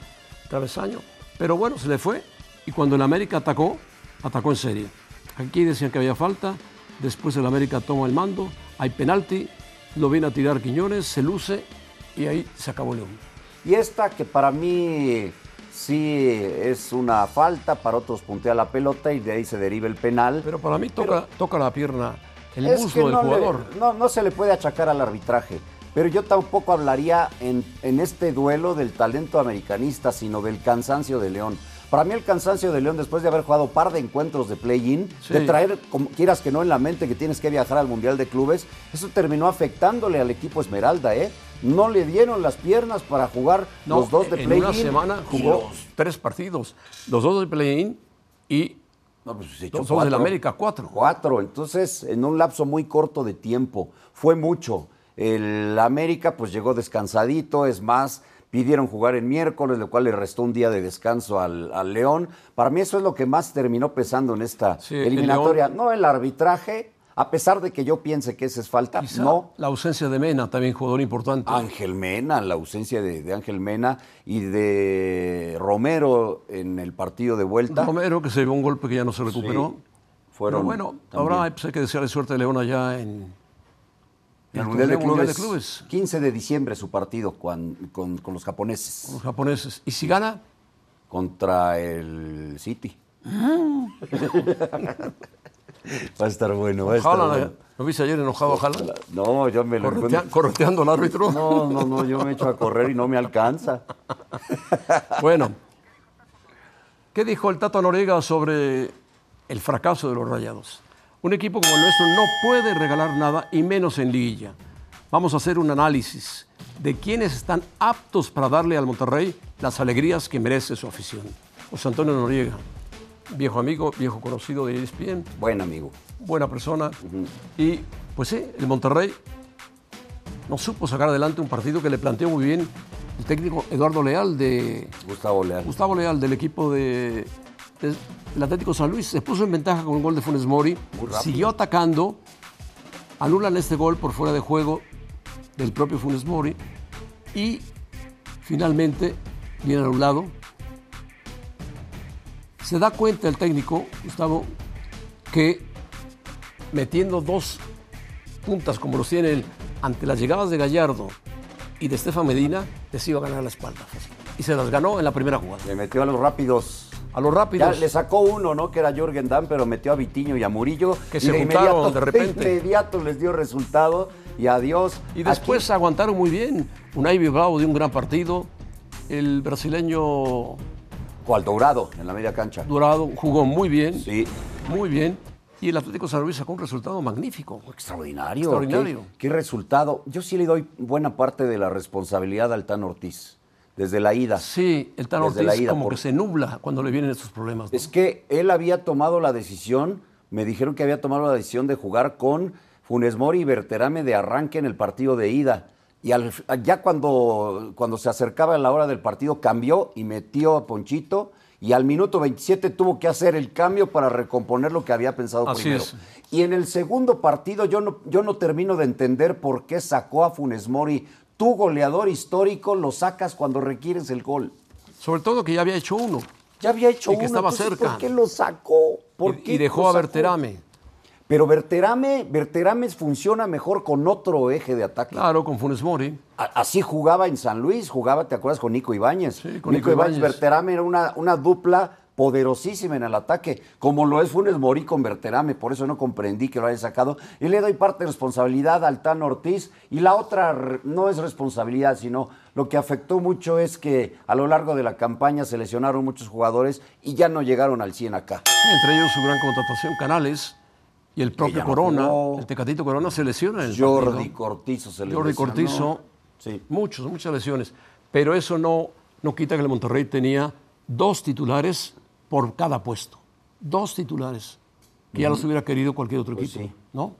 travesaño. 0.48 0.98
Pero 1.38 1.56
bueno, 1.56 1.78
se 1.78 1.88
le 1.88 1.98
fue. 1.98 2.22
Y 2.66 2.72
cuando 2.72 2.96
el 2.96 3.02
América 3.02 3.36
atacó, 3.36 3.78
atacó 4.22 4.50
en 4.50 4.56
serio. 4.56 4.88
Aquí 5.38 5.64
decían 5.64 5.90
que 5.90 5.98
había 5.98 6.14
falta. 6.14 6.54
Después 7.00 7.36
el 7.36 7.46
América 7.46 7.80
toma 7.80 8.06
el 8.06 8.12
mando. 8.12 8.48
Hay 8.78 8.90
penalti. 8.90 9.48
Lo 9.96 10.08
viene 10.10 10.26
a 10.28 10.30
tirar 10.30 10.60
Quiñones. 10.60 11.06
Se 11.06 11.22
luce. 11.22 11.64
Y 12.16 12.26
ahí 12.26 12.46
se 12.56 12.70
acabó 12.70 12.94
León. 12.94 13.08
Y 13.64 13.74
esta 13.74 14.10
que 14.10 14.24
para 14.24 14.50
mí 14.50 15.32
sí 15.72 16.16
es 16.30 16.92
una 16.92 17.26
falta, 17.26 17.74
para 17.74 17.96
otros 17.96 18.22
puntea 18.22 18.54
la 18.54 18.68
pelota 18.70 19.12
y 19.12 19.18
de 19.20 19.32
ahí 19.32 19.44
se 19.44 19.56
deriva 19.58 19.86
el 19.88 19.96
penal. 19.96 20.42
Pero 20.44 20.58
para 20.58 20.78
mí 20.78 20.88
toca, 20.90 21.26
toca 21.38 21.58
la 21.58 21.72
pierna, 21.72 22.14
el 22.54 22.64
muslo 22.78 23.04
del 23.06 23.12
no 23.12 23.22
le- 23.22 23.28
jugador. 23.28 23.66
no, 23.80 23.92
no 23.94 24.08
se 24.08 24.22
le 24.22 24.30
puede 24.30 24.52
achacar 24.52 24.88
al 24.88 25.00
arbitraje. 25.00 25.58
Pero 25.94 26.08
yo 26.08 26.22
tampoco 26.24 26.72
hablaría 26.72 27.28
en, 27.40 27.64
en 27.82 28.00
este 28.00 28.32
duelo 28.32 28.74
del 28.74 28.92
talento 28.92 29.38
americanista, 29.40 30.12
sino 30.12 30.42
del 30.42 30.60
cansancio 30.62 31.18
de 31.18 31.30
León. 31.30 31.56
Para 31.94 32.02
mí 32.02 32.12
el 32.12 32.24
cansancio 32.24 32.72
de 32.72 32.80
León, 32.80 32.96
después 32.96 33.22
de 33.22 33.28
haber 33.28 33.42
jugado 33.44 33.68
par 33.68 33.92
de 33.92 34.00
encuentros 34.00 34.48
de 34.48 34.56
play-in, 34.56 35.08
Sí. 35.22 35.32
de 35.32 35.42
traer, 35.42 35.78
como 35.90 36.08
quieras 36.08 36.40
que 36.40 36.50
no, 36.50 36.60
en 36.60 36.68
la 36.68 36.80
mente 36.80 37.06
que 37.06 37.14
tienes 37.14 37.40
que 37.40 37.50
viajar 37.50 37.78
al 37.78 37.86
Mundial 37.86 38.16
de 38.16 38.26
Clubes, 38.26 38.66
eso 38.92 39.10
terminó 39.14 39.46
afectándole 39.46 40.18
al 40.18 40.28
equipo 40.28 40.60
Esmeralda, 40.60 41.14
¿eh? 41.14 41.30
No 41.62 41.88
le 41.88 42.04
dieron 42.04 42.42
las 42.42 42.56
piernas 42.56 43.02
para 43.02 43.28
jugar 43.28 43.68
No, 43.86 44.00
los 44.00 44.10
dos 44.10 44.28
de 44.28 44.42
en 44.42 44.48
play-in. 44.48 44.64
una 44.64 44.74
semana 44.74 45.22
jugó 45.30 45.70
tres 45.94 46.18
partidos. 46.18 46.74
Los 47.08 47.22
dos 47.22 47.38
de 47.42 47.46
play-in 47.46 47.96
y 48.48 48.76
No, 49.24 49.36
pues 49.36 49.50
se 49.56 49.66
echó 49.66 49.78
dos 49.78 49.86
del 49.88 49.96
cuatro. 49.98 50.16
América, 50.16 50.52
cuatro. 50.54 50.90
Cuatro, 50.92 51.40
entonces 51.40 52.02
en 52.02 52.24
un 52.24 52.36
lapso 52.38 52.64
muy 52.64 52.86
corto 52.86 53.22
de 53.22 53.34
tiempo. 53.34 53.90
Fue 54.12 54.34
mucho. 54.34 54.88
El 55.16 55.78
América 55.78 56.36
pues 56.36 56.52
llegó 56.52 56.74
descansadito, 56.74 57.66
es 57.66 57.80
más, 57.80 58.24
pidieron 58.54 58.86
jugar 58.86 59.16
en 59.16 59.26
miércoles, 59.28 59.80
lo 59.80 59.90
cual 59.90 60.04
le 60.04 60.12
restó 60.12 60.42
un 60.44 60.52
día 60.52 60.70
de 60.70 60.80
descanso 60.80 61.40
al, 61.40 61.72
al 61.74 61.92
León. 61.92 62.28
Para 62.54 62.70
mí 62.70 62.80
eso 62.82 62.98
es 62.98 63.02
lo 63.02 63.12
que 63.12 63.26
más 63.26 63.52
terminó 63.52 63.94
pesando 63.94 64.32
en 64.36 64.42
esta 64.42 64.78
Sí, 64.78 64.94
el 64.94 65.08
eliminatoria. 65.08 65.66
No 65.68 65.90
el 65.90 66.04
arbitraje, 66.04 66.92
a 67.16 67.32
pesar 67.32 67.60
de 67.60 67.72
que 67.72 67.84
yo 67.84 68.00
piense 68.04 68.36
que 68.36 68.44
esa 68.44 68.60
es 68.60 68.68
falta, 68.68 69.00
Quizá 69.00 69.24
no. 69.24 69.50
la 69.56 69.66
ausencia 69.66 70.08
de 70.08 70.20
Mena, 70.20 70.48
también 70.50 70.72
jugador 70.72 71.00
importante. 71.00 71.50
Ángel 71.52 71.96
Mena, 71.96 72.40
la 72.40 72.54
ausencia 72.54 73.02
de, 73.02 73.22
de 73.24 73.34
Ángel 73.34 73.58
Mena 73.58 73.98
y 74.24 74.38
de 74.38 75.56
Romero 75.58 76.44
en 76.48 76.78
el 76.78 76.92
partido 76.92 77.36
de 77.36 77.42
vuelta. 77.42 77.84
Romero, 77.84 78.22
que 78.22 78.30
se 78.30 78.38
llevó 78.38 78.52
un 78.52 78.62
golpe 78.62 78.88
que 78.88 78.94
ya 78.94 79.04
no 79.04 79.12
se 79.12 79.24
recuperó. 79.24 79.74
Fueron 80.30 80.60
Pero 80.60 80.64
bueno, 80.64 80.84
también. 81.10 81.32
ahora 81.32 81.50
pues, 81.50 81.64
hay 81.64 81.72
que 81.72 81.80
desearle 81.80 82.06
suerte 82.08 82.34
a 82.34 82.38
León 82.38 82.56
allá 82.56 83.00
En 83.00 83.32
el 84.54 84.60
el 84.60 84.66
Mundial 84.66 84.88
de, 84.88 84.94
Clubes, 84.98 85.06
Mundial 85.08 85.26
de 85.26 85.34
Clubes. 85.34 85.84
15 85.88 86.20
de 86.20 86.32
diciembre 86.32 86.76
su 86.76 86.90
partido 86.90 87.32
con, 87.32 87.74
con- 87.92 88.18
con 88.18 88.34
los 88.34 88.44
japoneses 88.44 89.10
los 89.12 89.22
japoneses. 89.22 89.82
Y 89.84 89.90
si 89.90 90.06
gana, 90.06 90.40
contra 91.08 91.78
el 91.78 92.56
City. 92.58 92.96
va 96.20 96.26
a 96.26 96.28
estar 96.28 96.52
bueno, 96.54 96.86
va 96.86 96.94
a 96.94 96.96
estar 96.96 97.16
bueno. 97.18 97.36
¿eh? 97.36 97.50
¿no 97.78 97.84
viste 97.84 98.02
ayer 98.02 98.18
enojado 98.18 98.58
Haaland? 98.60 98.92
No, 99.12 99.48
yo 99.48 99.64
me 99.64 99.78
lo 99.78 99.90
Corretea- 99.90 100.28
correteando 100.30 100.82
al 100.82 100.88
árbitro. 100.90 101.32
No, 101.32 101.68
no, 101.70 101.84
no, 101.84 102.04
yo 102.04 102.18
me 102.24 102.32
echo 102.32 102.48
a 102.48 102.56
correr 102.56 102.90
y 102.90 102.94
no 102.94 103.08
me 103.08 103.16
alcanza. 103.16 103.82
Bueno, 105.20 105.50
¿qué 107.12 107.24
dijo 107.24 107.50
el 107.50 107.58
Tato 107.58 107.80
Noriega 107.80 108.20
sobre 108.22 108.90
el 109.48 109.60
fracaso 109.60 110.08
de 110.08 110.14
los 110.14 110.28
Rayados? 110.28 110.80
Un 111.24 111.32
equipo 111.32 111.58
como 111.58 111.74
el 111.74 111.80
nuestro 111.80 112.06
no 112.06 112.22
puede 112.42 112.74
regalar 112.74 113.16
nada 113.16 113.48
y 113.50 113.62
menos 113.62 113.98
en 113.98 114.12
liguilla. 114.12 114.52
Vamos 115.10 115.32
a 115.32 115.38
hacer 115.38 115.58
un 115.58 115.70
análisis 115.70 116.46
de 116.78 116.96
quiénes 116.96 117.34
están 117.34 117.62
aptos 117.78 118.30
para 118.30 118.50
darle 118.50 118.76
al 118.76 118.84
Monterrey 118.84 119.34
las 119.62 119.80
alegrías 119.80 120.28
que 120.28 120.38
merece 120.38 120.76
su 120.76 120.86
afición. 120.86 121.22
José 121.70 121.88
Antonio 121.88 122.12
Noriega, 122.12 122.58
viejo 123.38 123.58
amigo, 123.58 123.90
viejo 123.98 124.20
conocido 124.20 124.66
de 124.66 124.82
ESPN, 124.82 125.24
Buen 125.40 125.62
amigo. 125.62 125.90
buena 126.20 126.46
persona. 126.46 126.90
Y 127.56 127.80
pues 128.14 128.28
sí, 128.28 128.44
el 128.58 128.66
Monterrey 128.66 129.10
no 130.50 130.58
supo 130.58 130.86
sacar 130.86 131.08
adelante 131.08 131.40
un 131.40 131.48
partido 131.48 131.80
que 131.80 131.88
le 131.88 131.96
planteó 131.96 132.28
muy 132.28 132.44
bien 132.44 132.68
el 133.18 133.24
técnico 133.24 133.64
Eduardo 133.70 134.02
Leal 134.02 134.36
de 134.36 134.90
Gustavo 135.08 135.42
Leal. 135.42 135.64
Gustavo 135.64 135.94
Leal 135.94 136.20
del 136.20 136.34
equipo 136.34 136.70
de, 136.70 137.24
del 137.80 138.42
Atlético 138.42 138.74
San 138.74 138.90
Luis. 138.90 139.06
Se 139.06 139.20
puso 139.20 139.44
en 139.44 139.52
ventaja 139.52 139.84
con 139.84 139.94
un 139.96 140.02
gol 140.02 140.14
de 140.14 140.20
Funes 140.20 140.46
Mori. 140.46 140.76
Siguió 141.22 141.48
atacando. 141.48 142.18
Anulan 143.20 143.56
este 143.56 143.76
gol 143.76 143.96
por 143.96 144.12
fuera 144.12 144.32
de 144.32 144.40
juego 144.40 144.80
del 145.56 145.72
propio 145.72 145.98
Funes 145.98 146.24
Mori. 146.24 146.56
Y 147.34 147.60
finalmente, 148.42 149.14
bien 149.62 149.80
anulado. 149.80 150.26
Se 152.62 152.78
da 152.78 152.90
cuenta 152.90 153.28
el 153.28 153.36
técnico, 153.36 153.86
Gustavo, 154.04 154.44
que 155.32 155.60
metiendo 156.72 157.20
dos 157.20 157.58
puntas 158.46 158.78
como 158.78 158.96
los 158.98 159.08
tiene 159.08 159.30
él 159.30 159.44
ante 159.82 160.06
las 160.06 160.18
llegadas 160.18 160.50
de 160.50 160.56
Gallardo 160.56 161.08
y 161.78 161.88
de 161.88 161.96
Estefan 161.96 162.26
Medina, 162.26 162.64
les 162.90 163.06
iba 163.08 163.20
a 163.20 163.22
ganar 163.22 163.42
la 163.42 163.48
espalda. 163.48 163.80
Y 164.38 164.42
se 164.42 164.54
las 164.54 164.70
ganó 164.70 164.98
en 164.98 165.04
la 165.04 165.12
primera 165.12 165.38
jugada. 165.38 165.64
Le 165.66 165.74
metió 165.74 166.02
a 166.02 166.06
los 166.06 166.18
rápidos. 166.18 166.88
A 167.14 167.20
los 167.20 167.32
Ya 167.32 167.38
rápidos. 167.40 167.78
le 167.78 167.88
sacó 167.88 168.20
uno, 168.20 168.54
¿no? 168.54 168.70
Que 168.70 168.80
era 168.80 168.92
Jürgen 168.92 169.28
Damm, 169.28 169.46
pero 169.46 169.66
metió 169.66 169.92
a 169.92 169.94
Vitiño 169.94 170.36
y 170.36 170.42
a 170.42 170.48
Murillo. 170.48 170.96
Que 171.12 171.18
y 171.18 171.20
se 171.20 171.30
juntaron 171.30 171.42
inmediato, 171.64 171.90
de 171.92 172.00
repente. 172.00 172.44
De 172.44 172.54
inmediato 172.56 173.02
les 173.02 173.20
dio 173.20 173.32
resultado 173.32 174.08
y 174.36 174.48
adiós. 174.48 175.00
Y 175.14 175.22
después 175.22 175.70
aguantaron 175.70 176.16
muy 176.16 176.30
bien. 176.30 176.68
Unai 176.94 177.18
Bilbao 177.18 177.58
dio 177.58 177.68
un 177.68 177.74
gran 177.74 177.90
partido. 177.90 178.46
El 179.08 179.42
brasileño 179.42 180.56
Cual 181.24 181.44
Dourado 181.44 181.90
en 182.00 182.06
la 182.06 182.14
media 182.14 182.32
cancha. 182.34 182.64
Dorado 182.64 183.08
jugó 183.14 183.44
muy 183.44 183.68
bien. 183.68 183.98
Sí. 184.00 184.26
Muy 184.68 184.88
bien. 184.88 185.16
Y 185.60 185.68
el 185.68 185.76
Atlético 185.76 186.08
San 186.08 186.22
Luis 186.22 186.36
sacó 186.36 186.52
un 186.52 186.58
resultado 186.58 187.00
magnífico. 187.00 187.62
Extraordinario. 187.72 188.44
Extraordinario. 188.44 189.00
¿Qué, 189.12 189.28
qué 189.28 189.34
resultado. 189.34 190.02
Yo 190.06 190.20
sí 190.20 190.36
le 190.36 190.46
doy 190.46 190.66
buena 190.78 191.16
parte 191.16 191.44
de 191.44 191.58
la 191.58 191.70
responsabilidad 191.70 192.52
al 192.52 192.66
Tan 192.66 192.82
Ortiz. 192.82 193.38
Desde 193.76 193.98
la 194.00 194.14
ida. 194.14 194.38
Sí, 194.38 194.92
el 194.96 195.08
Tan 195.08 195.22
Desde 195.22 195.40
Ortiz 195.40 195.46
la 195.46 195.56
ida, 195.56 195.70
como 195.70 195.84
por- 195.84 195.94
que 195.94 196.00
se 196.00 196.12
nubla 196.12 196.58
cuando 196.60 196.82
le 196.82 196.90
vienen 196.90 197.10
estos 197.10 197.30
problemas. 197.30 197.72
¿no? 197.72 197.76
Es 197.76 197.88
que 197.88 198.24
él 198.28 198.50
había 198.50 198.84
tomado 198.84 199.18
la 199.20 199.32
decisión, 199.32 200.00
me 200.30 200.44
dijeron 200.44 200.74
que 200.74 200.82
había 200.84 201.00
tomado 201.00 201.26
la 201.26 201.32
decisión 201.32 201.66
de 201.66 201.74
jugar 201.74 202.16
con 202.16 202.52
Funes 202.82 203.16
Mori 203.16 203.40
y 203.40 203.44
Berterame 203.44 204.04
de 204.04 204.14
arranque 204.14 204.58
en 204.58 204.66
el 204.66 204.76
partido 204.76 205.16
de 205.16 205.30
ida. 205.30 205.70
Y 206.02 206.12
al- 206.12 206.30
ya 206.62 206.82
cuando, 206.82 207.72
cuando 207.74 207.96
se 207.98 208.08
acercaba 208.08 208.56
la 208.58 208.70
hora 208.70 208.86
del 208.86 209.00
partido 209.00 209.40
cambió 209.40 209.90
y 209.94 210.04
metió 210.04 210.54
a 210.56 210.66
Ponchito 210.66 211.32
y 211.60 211.72
al 211.72 211.84
minuto 211.84 212.20
27 212.20 212.68
tuvo 212.70 212.98
que 212.98 213.08
hacer 213.08 213.34
el 213.34 213.52
cambio 213.52 213.90
para 213.90 214.10
recomponer 214.10 214.70
lo 214.70 214.84
que 214.84 214.92
había 214.92 215.16
pensado 215.16 215.48
Así 215.48 215.62
primero. 215.62 215.82
es. 215.82 215.96
Y 216.30 216.42
en 216.42 216.52
el 216.52 216.66
segundo 216.66 217.20
partido 217.22 217.64
yo 217.64 217.80
no, 217.80 217.98
yo 218.04 218.22
no 218.22 218.36
termino 218.36 218.76
de 218.76 218.84
entender 218.84 219.40
por 219.40 219.64
qué 219.66 219.80
sacó 219.80 220.24
a 220.24 220.30
Funes 220.30 220.68
Mori. 220.68 221.08
Tu 221.36 221.54
goleador 221.54 222.08
histórico 222.08 222.74
lo 222.74 222.92
sacas 222.92 223.34
cuando 223.34 223.60
requieres 223.60 224.10
el 224.10 224.22
gol. 224.22 224.52
Sobre 224.98 225.20
todo 225.20 225.42
que 225.44 225.54
ya 225.54 225.60
había 225.62 225.74
hecho 225.74 225.96
uno. 225.96 226.20
Ya 226.60 226.70
había 226.70 226.88
hecho 226.90 227.12
Y 227.12 227.14
que 227.14 227.18
uno, 227.18 227.26
estaba 227.26 227.50
entonces, 227.50 227.78
cerca. 227.78 227.90
¿Por 227.92 227.98
qué 227.98 228.08
lo 228.08 228.26
sacó? 228.26 228.98
¿Por 229.16 229.34
Y- 229.36 229.42
qué 229.42 229.52
y 229.54 229.58
dejó 229.58 229.88
a? 229.88 229.92
Berterame. 229.92 230.58
Pero 231.26 231.46
Berterame, 231.46 232.26
Berterame 232.30 232.88
funciona 232.90 233.46
mejor 233.46 233.82
con 233.82 234.06
otro 234.06 234.50
eje 234.50 234.74
de 234.76 234.84
ataque. 234.84 235.14
Claro, 235.16 235.42
con 235.42 235.58
Funes 235.58 235.82
Mori. 235.82 236.18
A- 236.36 236.44
Así 236.60 236.80
jugaba 236.82 237.26
en 237.26 237.36
San 237.36 237.60
Luis, 237.60 237.88
jugaba, 237.90 238.28
¿te 238.28 238.34
acuerdas? 238.34 238.60
Con 238.60 238.72
Nico 238.72 238.92
Ibáñez. 238.94 239.36
Sí, 239.36 239.60
con 239.60 239.72
Nico 239.74 239.88
Nico 239.88 239.92
Ibáñez. 239.92 240.20
Berterame 240.20 240.74
era 240.74 240.82
una, 240.82 241.12
una 241.16 241.36
dupla 241.36 241.98
poderosísima 242.14 242.96
en 242.96 243.02
el 243.02 243.14
ataque, 243.14 243.62
como 243.78 244.06
lo 244.06 244.22
es 244.22 244.30
Funes 244.30 244.58
Mori 244.58 244.84
con 244.84 245.02
Berterame, 245.02 245.54
por 245.54 245.72
eso 245.72 245.86
no 245.86 245.98
comprendí 245.98 246.48
que 246.48 246.60
lo 246.60 246.66
haya 246.66 246.78
sacado. 246.78 247.16
Y 247.40 247.48
le 247.48 247.60
doy 247.60 247.72
parte 247.74 248.04
de 248.04 248.08
responsabilidad 248.08 248.84
al 248.84 249.02
Tan 249.02 249.22
Ortiz, 249.22 249.70
y 249.90 250.00
la 250.00 250.14
otra 250.14 250.80
no 250.84 251.08
es 251.08 251.16
responsabilidad, 251.18 251.98
sino 251.98 252.28
lo 252.54 252.68
que 252.68 252.76
afectó 252.76 253.18
mucho 253.20 253.58
es 253.58 253.78
que 253.78 254.16
a 254.26 254.34
lo 254.34 254.46
largo 254.46 254.74
de 254.76 254.82
la 254.84 254.96
campaña 254.96 255.44
se 255.44 255.58
lesionaron 255.58 256.04
muchos 256.04 256.28
jugadores 256.28 256.82
y 257.02 257.14
ya 257.14 257.28
no 257.28 257.42
llegaron 257.42 257.82
al 257.82 257.92
100 257.94 258.14
acá. 258.14 258.42
Sí, 258.46 258.68
entre 258.80 258.96
ellos 258.96 259.10
su 259.12 259.20
gran 259.22 259.38
contratación, 259.40 259.94
Canales, 259.98 260.56
y 261.16 261.22
el 261.22 261.32
propio 261.32 261.58
no 261.60 261.64
Corona. 261.64 262.06
jugó. 262.06 262.38
El 262.38 262.46
Tecatito 262.46 262.84
Corona 262.84 263.10
se 263.10 263.24
lesiona 263.24 263.64
en 263.64 263.70
el 263.70 263.78
Jordi 263.78 264.10
partido. 264.12 264.34
Cortizo 264.34 264.90
se 264.92 265.06
le 265.06 265.14
Jordi 265.14 265.30
lesionó. 265.30 265.52
Cortizo, 265.52 266.00
Sí. 266.38 266.62
muchos, 266.68 267.06
muchas 267.10 267.32
lesiones. 267.32 267.72
Pero 268.10 268.34
eso 268.34 268.58
no, 268.58 268.88
no 269.22 269.34
quita 269.34 269.56
que 269.56 269.62
el 269.62 269.68
Monterrey 269.68 270.04
tenía 270.04 270.52
dos 270.86 271.22
titulares 271.22 271.94
por 272.34 272.56
cada 272.56 272.82
puesto. 272.82 273.16
Dos 273.60 273.94
titulares. 273.94 274.58
Que 275.12 275.22
ya 275.22 275.28
los 275.28 275.44
hubiera 275.44 275.62
querido 275.64 275.92
cualquier 275.92 276.20
otro 276.20 276.34
Pues 276.34 276.50
equipo. 276.56 276.64
sí. 276.64 276.72
¿No? 276.92 277.14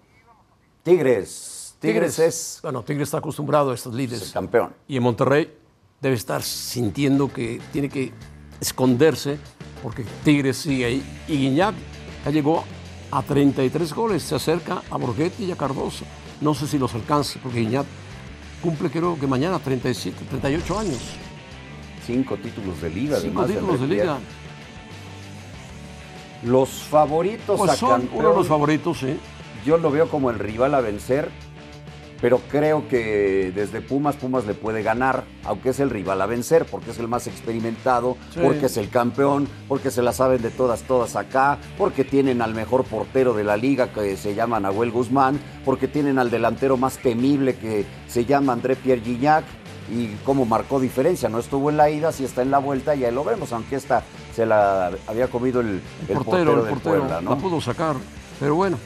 Tigres. 0.82 1.76
Tigres 1.78 2.18
es 2.18 2.58
Bueno, 2.64 2.82
Tigres 2.82 3.06
está 3.06 3.18
acostumbrado 3.18 3.70
a 3.70 3.74
estos 3.74 3.92
el 3.92 3.98
líderes. 3.98 4.32
campeón. 4.32 4.74
Y 4.88 4.96
en 4.96 5.04
Monterrey 5.04 5.56
debe 6.00 6.16
estar 6.16 6.42
sintiendo 6.42 7.32
que 7.32 7.60
tiene 7.72 7.88
que 7.88 8.12
esconderse 8.60 9.38
porque 9.84 10.04
Tigres 10.24 10.56
sigue 10.56 10.84
ahí. 10.84 11.24
Y 11.28 11.36
Guiñac 11.36 11.76
ya 12.24 12.30
llegó 12.32 12.64
a 13.12 13.22
33 13.22 13.94
goles, 13.94 14.20
se 14.24 14.34
acerca 14.34 14.82
a 14.90 14.96
Borghetti 14.96 15.44
y 15.44 15.52
a 15.52 15.56
Cardoso. 15.56 16.04
No 16.40 16.54
sé 16.54 16.66
si 16.66 16.76
los 16.76 16.92
alcance, 16.92 17.38
porque 17.40 17.60
Guiñac 17.60 17.86
cumple 18.60 18.90
creo 18.90 19.16
que 19.16 19.28
mañana 19.28 19.60
37, 19.60 20.24
38 20.28 20.76
años. 20.76 20.98
Cinco 22.04 22.36
títulos 22.36 22.80
de 22.82 22.90
liga. 22.90 23.20
Cinco 23.20 23.42
además, 23.42 23.60
títulos 23.60 23.78
de 23.78 23.84
Enrique. 23.84 24.02
liga. 24.02 24.18
Los 26.44 26.68
favoritos 26.70 27.58
Pues 27.58 27.70
a 27.70 27.76
son 27.76 27.90
campeón, 28.02 28.18
uno 28.20 28.28
de 28.30 28.36
los 28.36 28.46
favoritos, 28.48 28.98
sí. 28.98 29.18
Yo 29.64 29.78
lo 29.78 29.90
veo 29.90 30.08
como 30.08 30.30
el 30.30 30.38
rival 30.38 30.74
a 30.74 30.80
vencer, 30.80 31.30
pero 32.20 32.38
creo 32.50 32.86
que 32.88 33.50
desde 33.54 33.80
Pumas, 33.80 34.16
Pumas 34.16 34.46
le 34.46 34.54
puede 34.54 34.82
ganar, 34.82 35.24
aunque 35.44 35.70
es 35.70 35.80
el 35.80 35.90
rival 35.90 36.20
a 36.22 36.26
vencer, 36.26 36.66
porque 36.70 36.90
es 36.90 36.98
el 36.98 37.08
más 37.08 37.26
experimentado, 37.26 38.16
Sí. 38.32 38.40
porque 38.42 38.66
es 38.66 38.76
el 38.76 38.88
campeón, 38.90 39.48
porque 39.68 39.90
se 39.90 40.02
la 40.02 40.12
saben 40.12 40.42
de 40.42 40.50
todas, 40.50 40.82
todas 40.82 41.16
acá, 41.16 41.58
porque 41.78 42.04
tienen 42.04 42.42
al 42.42 42.54
mejor 42.54 42.84
portero 42.84 43.32
de 43.34 43.44
la 43.44 43.56
liga 43.56 43.92
que 43.92 44.16
se 44.16 44.34
llama 44.34 44.60
Nahuel 44.60 44.90
Guzmán, 44.90 45.38
porque 45.64 45.88
tienen 45.88 46.18
al 46.18 46.30
delantero 46.30 46.76
más 46.76 46.98
temible 46.98 47.56
que 47.56 47.86
se 48.06 48.24
llama 48.26 48.52
André 48.52 48.76
Pierre 48.76 49.02
Gignac. 49.02 49.44
Y 49.92 50.14
cómo 50.24 50.46
marcó 50.46 50.80
diferencia, 50.80 51.28
no 51.28 51.38
estuvo 51.38 51.68
en 51.68 51.76
la 51.76 51.90
ida, 51.90 52.10
sí 52.10 52.24
está 52.24 52.42
en 52.42 52.50
la 52.50 52.58
vuelta 52.58 52.94
y 52.94 53.04
ahí 53.04 53.12
lo 53.12 53.22
vemos, 53.22 53.52
aunque 53.52 53.76
esta 53.76 54.02
se 54.34 54.46
la 54.46 54.90
había 55.06 55.28
comido 55.28 55.60
el, 55.60 55.82
el 56.08 56.16
portero, 56.16 56.52
el 56.52 56.64
del 56.64 56.68
portero, 56.74 56.98
Puebla, 57.00 57.20
¿no? 57.20 57.30
la 57.30 57.36
pudo 57.36 57.60
sacar, 57.60 57.96
pero 58.40 58.54
bueno. 58.54 58.78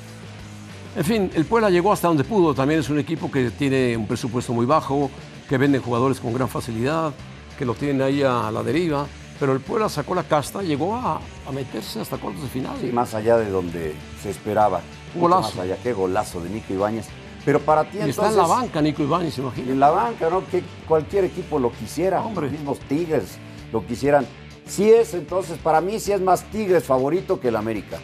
En 0.97 1.05
fin, 1.05 1.31
el 1.35 1.45
Puebla 1.45 1.71
llegó 1.71 1.93
hasta 1.93 2.09
donde 2.09 2.25
pudo, 2.25 2.55
también 2.55 2.81
es 2.81 2.88
un 2.90 2.99
equipo 2.99 3.31
que 3.31 3.50
tiene 3.50 3.97
un 3.97 4.07
presupuesto 4.09 4.52
muy 4.52 4.67
bajo, 4.67 5.11
que 5.49 5.57
vende 5.57 5.78
jugadores 5.78 6.19
con 6.19 6.33
gran 6.35 6.49
facilidad, 6.49 7.12
que 7.57 7.64
lo 7.64 7.75
tienen 7.75 8.02
ahí 8.02 8.23
a 8.23 8.50
la 8.50 8.62
deriva, 8.64 9.07
pero 9.38 9.52
el 9.52 9.61
Puebla 9.61 9.88
sacó 9.88 10.17
la 10.17 10.25
casta, 10.25 10.62
llegó 10.62 10.97
a, 10.97 11.21
a 11.47 11.52
meterse 11.52 12.00
hasta 12.00 12.17
cuartos 12.17 12.43
de 12.43 12.49
final. 12.49 12.76
Sí, 12.81 12.90
más 12.90 13.14
allá 13.14 13.37
de 13.37 13.50
donde 13.50 13.95
se 14.21 14.31
esperaba. 14.31 14.81
Un 15.14 15.21
golazo. 15.21 15.57
Más 15.57 15.59
allá, 15.59 15.76
qué 15.81 15.93
golazo 15.93 16.40
de 16.40 16.50
Nico 16.50 16.73
Ibáñez. 16.73 17.07
Pero 17.49 17.61
para 17.61 17.83
ti 17.85 17.97
y 17.97 18.00
entonces... 18.00 18.19
está 18.19 18.28
en 18.28 18.37
la 18.37 18.47
banca 18.47 18.83
Nico 18.83 19.02
Ibáñez, 19.02 19.38
imagínate. 19.38 19.73
En 19.73 19.81
la 19.81 19.88
banca, 19.88 20.28
¿no? 20.28 20.47
Que 20.47 20.62
cualquier 20.87 21.25
equipo 21.25 21.59
lo 21.59 21.73
quisiera. 21.73 22.23
Hombre. 22.23 22.43
Los 22.43 22.52
mismos 22.52 22.78
Tigres 22.81 23.38
lo 23.73 23.87
quisieran. 23.87 24.26
Sí 24.67 24.90
es, 24.90 25.14
entonces, 25.14 25.57
para 25.57 25.81
mí 25.81 25.99
sí 25.99 26.12
es 26.12 26.21
más 26.21 26.45
Tigres 26.50 26.85
favorito 26.85 27.40
que 27.40 27.49
el 27.49 27.57
América. 27.57 28.00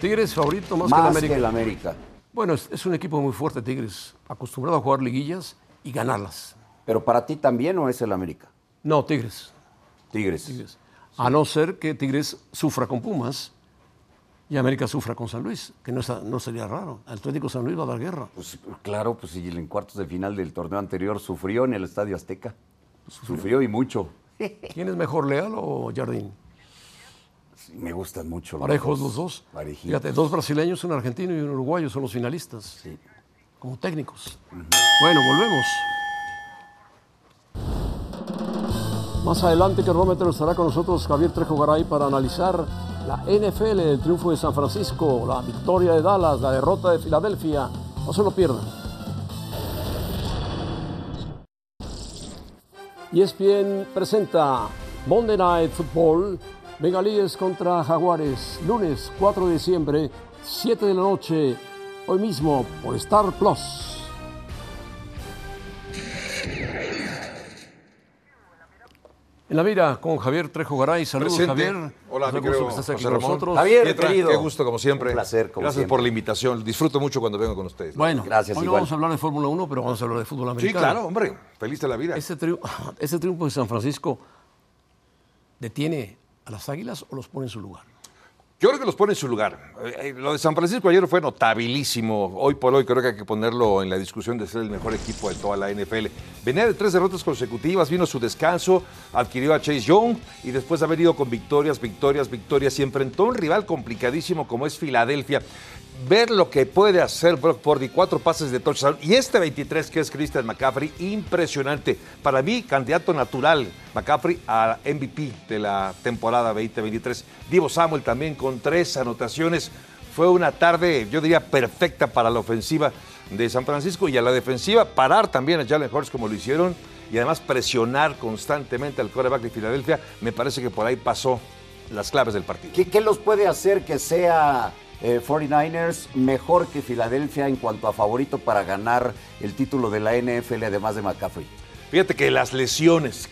Tigres 0.00 0.32
favorito 0.32 0.78
más, 0.78 0.88
Más, 0.88 0.98
que 0.98 1.08
el 1.08 1.10
América. 1.10 1.34
que 1.34 1.38
el 1.38 1.44
América. 1.44 1.94
Bueno, 2.32 2.54
es, 2.54 2.70
es 2.72 2.86
un 2.86 2.94
equipo 2.94 3.20
muy 3.20 3.34
fuerte, 3.34 3.60
Tigres, 3.60 4.14
acostumbrado 4.30 4.78
a 4.78 4.80
jugar 4.80 5.02
liguillas 5.02 5.58
y 5.84 5.92
ganarlas. 5.92 6.56
Pero 6.86 7.04
para 7.04 7.26
ti 7.26 7.36
también 7.36 7.76
o 7.76 7.90
es 7.90 8.00
el 8.00 8.12
América. 8.12 8.48
No, 8.82 9.04
Tigres. 9.04 9.52
Tigres. 10.10 10.46
Tigres. 10.46 10.78
A 11.18 11.28
no 11.28 11.44
ser 11.44 11.78
que 11.78 11.94
Tigres 11.94 12.38
sufra 12.50 12.86
con 12.86 13.02
Pumas 13.02 13.52
y 14.48 14.56
América 14.56 14.86
sufra 14.86 15.14
con 15.14 15.28
San 15.28 15.42
Luis, 15.42 15.72
que 15.82 15.90
no, 15.92 16.00
está- 16.00 16.20
no 16.22 16.38
sería 16.38 16.66
raro. 16.68 17.00
Atlético 17.06 17.48
San 17.48 17.64
Luis 17.64 17.76
va 17.78 17.82
a 17.82 17.86
dar 17.86 17.98
guerra. 17.98 18.28
Pues 18.34 18.58
claro, 18.82 19.14
pues 19.16 19.32
si 19.32 19.46
en 19.48 19.66
cuartos 19.66 19.96
de 19.96 20.06
final 20.06 20.36
del 20.36 20.52
torneo 20.52 20.78
anterior 20.78 21.18
sufrió 21.18 21.64
en 21.64 21.74
el 21.74 21.84
Estadio 21.84 22.14
Azteca. 22.14 22.54
Sufrió 23.08 23.60
y 23.62 23.68
mucho. 23.68 24.08
¿Quién 24.38 24.88
es 24.88 24.96
mejor, 24.96 25.26
Leal 25.28 25.52
o 25.56 25.92
Jardín? 25.94 26.32
Sí, 27.56 27.72
me 27.74 27.92
gustan 27.92 28.28
mucho. 28.28 28.58
Parejos 28.58 29.00
los 29.00 29.14
dos. 29.16 29.44
Parejitos. 29.52 29.86
Fíjate, 29.88 30.12
dos 30.12 30.30
brasileños, 30.30 30.84
un 30.84 30.92
argentino 30.92 31.32
y 31.34 31.40
un 31.40 31.50
uruguayo 31.50 31.88
son 31.90 32.02
los 32.02 32.12
finalistas. 32.12 32.64
Sí. 32.82 32.96
Como 33.58 33.76
técnicos. 33.78 34.38
Bueno, 35.00 35.20
volvemos. 35.28 35.64
Más 39.24 39.42
adelante, 39.42 39.82
Kerrómetro 39.82 40.30
estará 40.30 40.54
con 40.54 40.66
nosotros 40.66 41.06
Javier 41.06 41.32
Trejo 41.32 41.56
Garay 41.56 41.84
para 41.84 42.06
analizar 42.06 42.64
la 43.06 43.22
NFL, 43.26 43.78
el 43.80 44.00
triunfo 44.00 44.30
de 44.30 44.36
San 44.36 44.52
Francisco, 44.52 45.24
la 45.26 45.40
victoria 45.40 45.92
de 45.92 46.02
Dallas, 46.02 46.40
la 46.40 46.50
derrota 46.50 46.90
de 46.90 46.98
Filadelfia. 46.98 47.68
No 48.04 48.12
se 48.12 48.22
lo 48.22 48.30
pierdan. 48.30 48.60
ESPN 53.12 53.86
presenta 53.94 54.66
Monday 55.06 55.36
Night 55.36 55.70
Football, 55.70 56.38
Bengalíes 56.78 57.36
contra 57.36 57.82
Jaguares, 57.84 58.60
lunes 58.66 59.10
4 59.18 59.46
de 59.46 59.52
diciembre, 59.52 60.10
7 60.42 60.86
de 60.86 60.94
la 60.94 61.00
noche, 61.00 61.56
hoy 62.06 62.18
mismo 62.18 62.66
por 62.82 62.96
Star 62.96 63.32
Plus. 63.32 64.05
En 69.48 69.56
la 69.56 69.62
mira 69.62 69.96
con 70.00 70.16
Javier 70.16 70.48
Trejo 70.48 70.76
Garay. 70.76 71.06
Saludos, 71.06 71.36
Presente. 71.36 71.64
Javier. 71.64 71.92
Hola, 72.10 72.32
mi 72.32 72.40
querido 72.40 72.64
que 72.64 72.70
estés 72.70 72.90
aquí 72.90 72.94
José 72.94 73.04
con 73.04 73.12
Ramón. 73.12 73.30
nosotros. 73.30 73.56
Javier, 73.56 73.84
Pietra, 73.84 74.08
querido. 74.08 74.28
Qué 74.30 74.36
gusto, 74.36 74.64
como 74.64 74.78
siempre. 74.78 75.10
Un 75.10 75.14
placer, 75.14 75.52
como 75.52 75.62
Gracias 75.62 75.74
siempre. 75.76 75.88
por 75.88 76.02
la 76.02 76.08
invitación. 76.08 76.64
Disfruto 76.64 76.98
mucho 76.98 77.20
cuando 77.20 77.38
vengo 77.38 77.54
con 77.54 77.66
ustedes. 77.66 77.94
Bueno, 77.94 78.24
Gracias, 78.24 78.56
hoy 78.56 78.62
no 78.64 78.70
igual. 78.70 78.80
vamos 78.80 78.90
a 78.90 78.94
hablar 78.96 79.10
de 79.12 79.18
Fórmula 79.18 79.46
1, 79.46 79.68
pero 79.68 79.82
vamos 79.82 80.00
a 80.02 80.04
hablar 80.04 80.18
de 80.18 80.24
fútbol 80.24 80.46
Sí, 80.46 80.50
americano. 80.50 80.78
claro, 80.84 81.06
hombre. 81.06 81.38
Feliz 81.60 81.80
de 81.80 81.86
la 81.88 81.96
vida. 81.96 82.16
Este 82.16 82.34
triunfo, 82.34 82.66
este 82.98 83.18
triunfo 83.20 83.44
de 83.44 83.50
San 83.52 83.68
Francisco 83.68 84.18
detiene 85.60 86.16
a 86.44 86.50
las 86.50 86.68
Águilas 86.68 87.04
o 87.08 87.14
los 87.14 87.28
pone 87.28 87.46
en 87.46 87.50
su 87.50 87.60
lugar. 87.60 87.84
Yo 88.58 88.70
creo 88.70 88.80
que 88.80 88.86
los 88.86 88.96
pone 88.96 89.12
en 89.12 89.16
su 89.16 89.28
lugar. 89.28 89.74
Eh, 89.84 89.96
eh, 90.00 90.14
Lo 90.16 90.32
de 90.32 90.38
San 90.38 90.54
Francisco 90.54 90.88
ayer 90.88 91.06
fue 91.06 91.20
notabilísimo. 91.20 92.38
Hoy 92.38 92.54
por 92.54 92.74
hoy 92.74 92.86
creo 92.86 93.02
que 93.02 93.08
hay 93.08 93.16
que 93.16 93.26
ponerlo 93.26 93.82
en 93.82 93.90
la 93.90 93.98
discusión 93.98 94.38
de 94.38 94.46
ser 94.46 94.62
el 94.62 94.70
mejor 94.70 94.94
equipo 94.94 95.28
de 95.28 95.34
toda 95.34 95.58
la 95.58 95.70
NFL. 95.70 96.06
Venía 96.42 96.66
de 96.66 96.72
tres 96.72 96.94
derrotas 96.94 97.22
consecutivas, 97.22 97.90
vino 97.90 98.06
su 98.06 98.18
descanso, 98.18 98.82
adquirió 99.12 99.52
a 99.52 99.60
Chase 99.60 99.80
Young 99.80 100.16
y 100.42 100.52
después 100.52 100.80
de 100.80 100.86
haber 100.86 101.00
ido 101.00 101.14
con 101.14 101.28
victorias, 101.28 101.78
victorias, 101.78 102.30
victorias 102.30 102.78
y 102.78 102.82
enfrentó 102.82 103.24
a 103.24 103.26
un 103.26 103.34
rival 103.34 103.66
complicadísimo 103.66 104.48
como 104.48 104.66
es 104.66 104.78
Filadelfia. 104.78 105.42
Ver 106.04 106.30
lo 106.30 106.50
que 106.50 106.66
puede 106.66 107.00
hacer 107.00 107.36
Brock 107.36 107.60
Purdy, 107.60 107.88
cuatro 107.88 108.18
pases 108.18 108.50
de 108.50 108.60
touchdown 108.60 108.98
y 109.00 109.14
este 109.14 109.40
23 109.40 109.90
que 109.90 110.00
es 110.00 110.10
Christian 110.10 110.44
McCaffrey, 110.44 110.92
impresionante. 110.98 111.98
Para 112.22 112.42
mí, 112.42 112.62
candidato 112.62 113.14
natural 113.14 113.66
McCaffrey 113.94 114.38
a 114.46 114.78
MVP 114.84 115.32
de 115.48 115.58
la 115.58 115.94
temporada 116.02 116.52
2023. 116.52 117.24
Divo 117.50 117.68
Samuel 117.68 118.02
también 118.02 118.34
con 118.34 118.60
tres 118.60 118.96
anotaciones. 118.98 119.70
Fue 120.14 120.28
una 120.28 120.52
tarde, 120.52 121.08
yo 121.10 121.20
diría, 121.20 121.40
perfecta 121.40 122.06
para 122.06 122.30
la 122.30 122.40
ofensiva 122.40 122.92
de 123.30 123.48
San 123.48 123.64
Francisco 123.64 124.08
y 124.08 124.16
a 124.16 124.22
la 124.22 124.32
defensiva 124.32 124.84
parar 124.84 125.28
también 125.28 125.60
a 125.60 125.66
Jalen 125.66 125.90
Hurts 125.92 126.10
como 126.10 126.28
lo 126.28 126.34
hicieron 126.34 126.76
y 127.10 127.16
además 127.16 127.40
presionar 127.40 128.16
constantemente 128.18 129.00
al 129.00 129.10
quarterback 129.10 129.42
de 129.42 129.50
Filadelfia. 129.50 129.98
Me 130.20 130.30
parece 130.30 130.60
que 130.60 130.70
por 130.70 130.86
ahí 130.86 130.96
pasó 130.96 131.40
las 131.90 132.10
claves 132.10 132.34
del 132.34 132.44
partido. 132.44 132.72
¿Qué, 132.74 132.86
qué 132.86 133.00
los 133.00 133.18
puede 133.18 133.48
hacer 133.48 133.84
que 133.84 133.98
sea 133.98 134.72
eh, 135.02 135.20
49ers 135.26 136.14
mejor 136.14 136.66
que 136.68 136.82
Filadelfia 136.82 137.48
en 137.48 137.56
cuanto 137.56 137.88
a 137.88 137.92
favorito 137.92 138.38
para 138.38 138.62
ganar 138.62 139.12
el 139.40 139.54
título 139.54 139.90
de 139.90 140.00
la 140.00 140.16
NFL 140.16 140.64
además 140.64 140.96
de 140.96 141.02
McCaffrey? 141.02 141.46
Fíjate 141.90 142.14
que 142.14 142.30
las 142.30 142.52
lesiones 142.52 143.28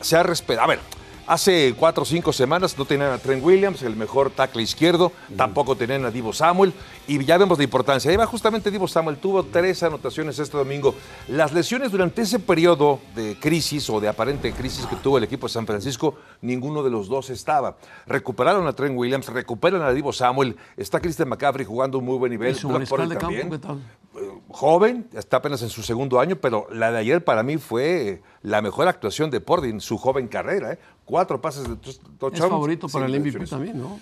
se 0.00 0.16
ha 0.16 0.22
respetado. 0.22 0.64
A 0.64 0.68
ver, 0.68 0.80
hace 1.26 1.74
cuatro 1.78 2.02
o 2.02 2.06
cinco 2.06 2.32
semanas 2.32 2.76
no 2.78 2.84
tenían 2.84 3.12
a 3.12 3.18
Trent 3.18 3.44
Williams, 3.44 3.82
el 3.82 3.96
mejor 3.96 4.30
tackle 4.30 4.62
izquierdo, 4.62 5.12
tampoco 5.36 5.76
tenían 5.76 6.04
a 6.04 6.10
Divo 6.10 6.32
Samuel, 6.32 6.72
y 7.06 7.24
ya 7.24 7.38
vemos 7.38 7.58
la 7.58 7.64
importancia. 7.64 8.10
Ahí 8.10 8.16
va 8.16 8.26
justamente 8.26 8.70
Divo 8.70 8.88
Samuel, 8.88 9.16
tuvo 9.16 9.44
tres 9.44 9.82
anotaciones 9.82 10.38
este 10.38 10.56
domingo. 10.56 10.94
Las 11.28 11.52
lesiones 11.52 11.90
durante 11.90 12.22
ese 12.22 12.38
periodo 12.38 13.00
de 13.14 13.36
crisis 13.38 13.88
o 13.90 14.00
de 14.00 14.08
aparente 14.08 14.52
crisis 14.52 14.86
que 14.86 14.96
tuvo 14.96 15.18
el 15.18 15.24
equipo 15.24 15.46
de 15.46 15.52
San 15.52 15.66
Francisco, 15.66 16.16
ninguno 16.42 16.82
de 16.82 16.90
los 16.90 17.08
dos 17.08 17.30
estaba. 17.30 17.76
Recuperaron 18.06 18.66
a 18.66 18.72
Trent 18.72 18.96
Williams, 18.96 19.26
recuperan 19.28 19.82
a 19.82 19.92
Divo 19.92 20.12
Samuel, 20.12 20.56
está 20.76 21.00
Christian 21.00 21.28
McCaffrey 21.28 21.64
jugando 21.64 21.98
un 21.98 22.04
muy 22.04 22.18
buen 22.18 22.30
nivel. 22.30 22.52
¿Y 22.52 22.54
su 22.54 22.68
Purdy 22.68 22.84
de 22.84 23.16
campo 23.16 23.18
también 23.18 23.50
qué 23.50 23.58
tal? 23.58 23.80
joven, 24.48 25.08
está 25.14 25.38
apenas 25.38 25.62
en 25.62 25.70
su 25.70 25.82
segundo 25.82 26.20
año, 26.20 26.36
pero 26.36 26.66
la 26.72 26.90
de 26.90 26.98
ayer 26.98 27.24
para 27.24 27.42
mí 27.42 27.56
fue 27.58 28.22
la 28.42 28.62
mejor 28.62 28.88
actuación 28.88 29.30
de 29.30 29.40
Pordy 29.40 29.70
en 29.70 29.80
su 29.80 29.98
joven 29.98 30.28
carrera. 30.28 30.72
¿eh? 30.72 30.78
Cuatro 31.10 31.40
pases 31.40 31.64
de 31.68 31.74
tou- 31.74 31.98
touchdown. 32.18 32.34
Es 32.34 32.50
favorito 32.50 32.88
para 32.88 33.06
el 33.06 33.20
MVP 33.20 33.46
también, 33.46 33.78
¿no? 33.78 33.98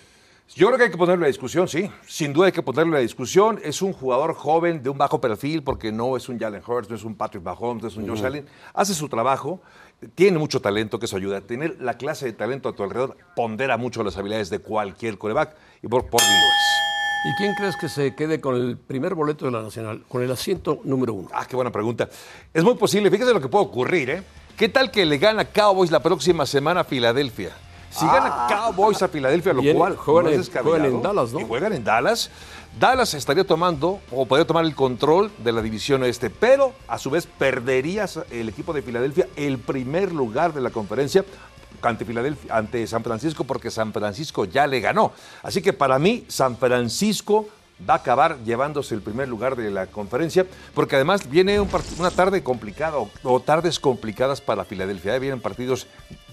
Yo 0.54 0.66
creo 0.68 0.78
que 0.78 0.84
hay 0.84 0.90
que 0.90 0.96
ponerlo 0.96 1.24
a 1.24 1.28
discusión, 1.28 1.68
sí. 1.68 1.90
Sin 2.06 2.32
duda 2.32 2.46
hay 2.46 2.52
que 2.52 2.62
ponerlo 2.62 2.96
a 2.96 3.00
discusión. 3.00 3.60
Es 3.62 3.82
un 3.82 3.92
jugador 3.92 4.34
joven 4.34 4.82
de 4.82 4.88
un 4.88 4.96
bajo 4.96 5.20
perfil 5.20 5.62
porque 5.62 5.92
no 5.92 6.16
es 6.16 6.28
un 6.30 6.38
Jalen 6.38 6.62
Hurts, 6.66 6.88
no 6.88 6.96
es 6.96 7.04
un 7.04 7.14
Patrick 7.14 7.42
Mahomes, 7.42 7.82
no 7.82 7.88
es 7.88 7.96
un 7.96 8.08
Josh 8.08 8.24
Allen. 8.24 8.46
Hace 8.72 8.94
su 8.94 9.08
trabajo, 9.10 9.60
tiene 10.14 10.38
mucho 10.38 10.60
talento, 10.60 10.98
que 10.98 11.04
eso 11.04 11.16
ayuda. 11.18 11.42
Tener 11.42 11.76
la 11.80 11.98
clase 11.98 12.24
de 12.24 12.32
talento 12.32 12.70
a 12.70 12.72
tu 12.74 12.82
alrededor 12.82 13.16
pondera 13.36 13.76
mucho 13.76 14.02
las 14.02 14.16
habilidades 14.16 14.48
de 14.48 14.58
cualquier 14.60 15.18
coreback 15.18 15.54
y 15.82 15.88
lo 15.88 15.98
es. 15.98 16.06
¿Y 17.26 17.34
quién 17.36 17.52
crees 17.54 17.76
que 17.76 17.88
se 17.90 18.14
quede 18.14 18.40
con 18.40 18.54
el 18.54 18.78
primer 18.78 19.14
boleto 19.14 19.44
de 19.44 19.50
la 19.50 19.60
Nacional, 19.60 20.04
con 20.08 20.22
el 20.22 20.30
asiento 20.30 20.80
número 20.84 21.12
uno? 21.12 21.28
Ah, 21.34 21.44
qué 21.46 21.56
buena 21.56 21.70
pregunta. 21.72 22.08
Es 22.54 22.64
muy 22.64 22.74
posible, 22.76 23.10
fíjese 23.10 23.34
lo 23.34 23.40
que 23.40 23.48
puede 23.48 23.64
ocurrir, 23.66 24.10
¿eh? 24.10 24.22
¿Qué 24.58 24.68
tal 24.68 24.90
que 24.90 25.06
le 25.06 25.18
gana 25.18 25.44
Cowboys 25.44 25.92
la 25.92 26.00
próxima 26.00 26.44
semana 26.44 26.80
a 26.80 26.84
Filadelfia? 26.84 27.52
Si 27.90 28.04
gana 28.04 28.48
Cowboys 28.48 29.00
a 29.02 29.06
Filadelfia, 29.06 29.52
lo 29.52 29.62
cual 29.72 29.96
juegan 29.96 30.24
no 30.24 30.30
es 30.40 30.50
juegan 30.50 30.84
en 30.84 31.00
Dallas, 31.00 31.32
¿no? 31.32 31.40
y 31.40 31.44
juegan 31.44 31.72
en 31.74 31.84
Dallas. 31.84 32.28
Dallas 32.76 33.14
estaría 33.14 33.44
tomando 33.44 34.00
o 34.10 34.26
podría 34.26 34.48
tomar 34.48 34.64
el 34.64 34.74
control 34.74 35.30
de 35.38 35.52
la 35.52 35.62
división 35.62 36.02
este, 36.02 36.28
pero 36.28 36.72
a 36.88 36.98
su 36.98 37.08
vez 37.08 37.28
perdería 37.28 38.06
el 38.32 38.48
equipo 38.48 38.72
de 38.72 38.82
Filadelfia 38.82 39.28
el 39.36 39.58
primer 39.58 40.10
lugar 40.12 40.52
de 40.52 40.60
la 40.60 40.70
conferencia 40.70 41.24
ante 41.80 42.04
Filadelfia, 42.04 42.56
ante 42.56 42.84
San 42.88 43.04
Francisco, 43.04 43.44
porque 43.44 43.70
San 43.70 43.92
Francisco 43.92 44.44
ya 44.44 44.66
le 44.66 44.80
ganó. 44.80 45.12
Así 45.44 45.62
que 45.62 45.72
para 45.72 46.00
mí, 46.00 46.24
San 46.26 46.56
Francisco 46.56 47.46
va 47.88 47.94
a 47.94 47.96
acabar 47.98 48.38
llevándose 48.44 48.94
el 48.94 49.02
primer 49.02 49.28
lugar 49.28 49.56
de 49.56 49.70
la 49.70 49.86
conferencia, 49.86 50.46
porque 50.74 50.96
además 50.96 51.28
viene 51.28 51.60
un 51.60 51.68
una 51.98 52.10
tarde 52.10 52.42
complicada 52.42 52.98
o, 52.98 53.10
o 53.22 53.40
tardes 53.40 53.78
complicadas 53.78 54.40
para 54.40 54.64
Filadelfia. 54.64 55.14
¿eh? 55.16 55.18
Vienen 55.18 55.40
partidos 55.40 55.86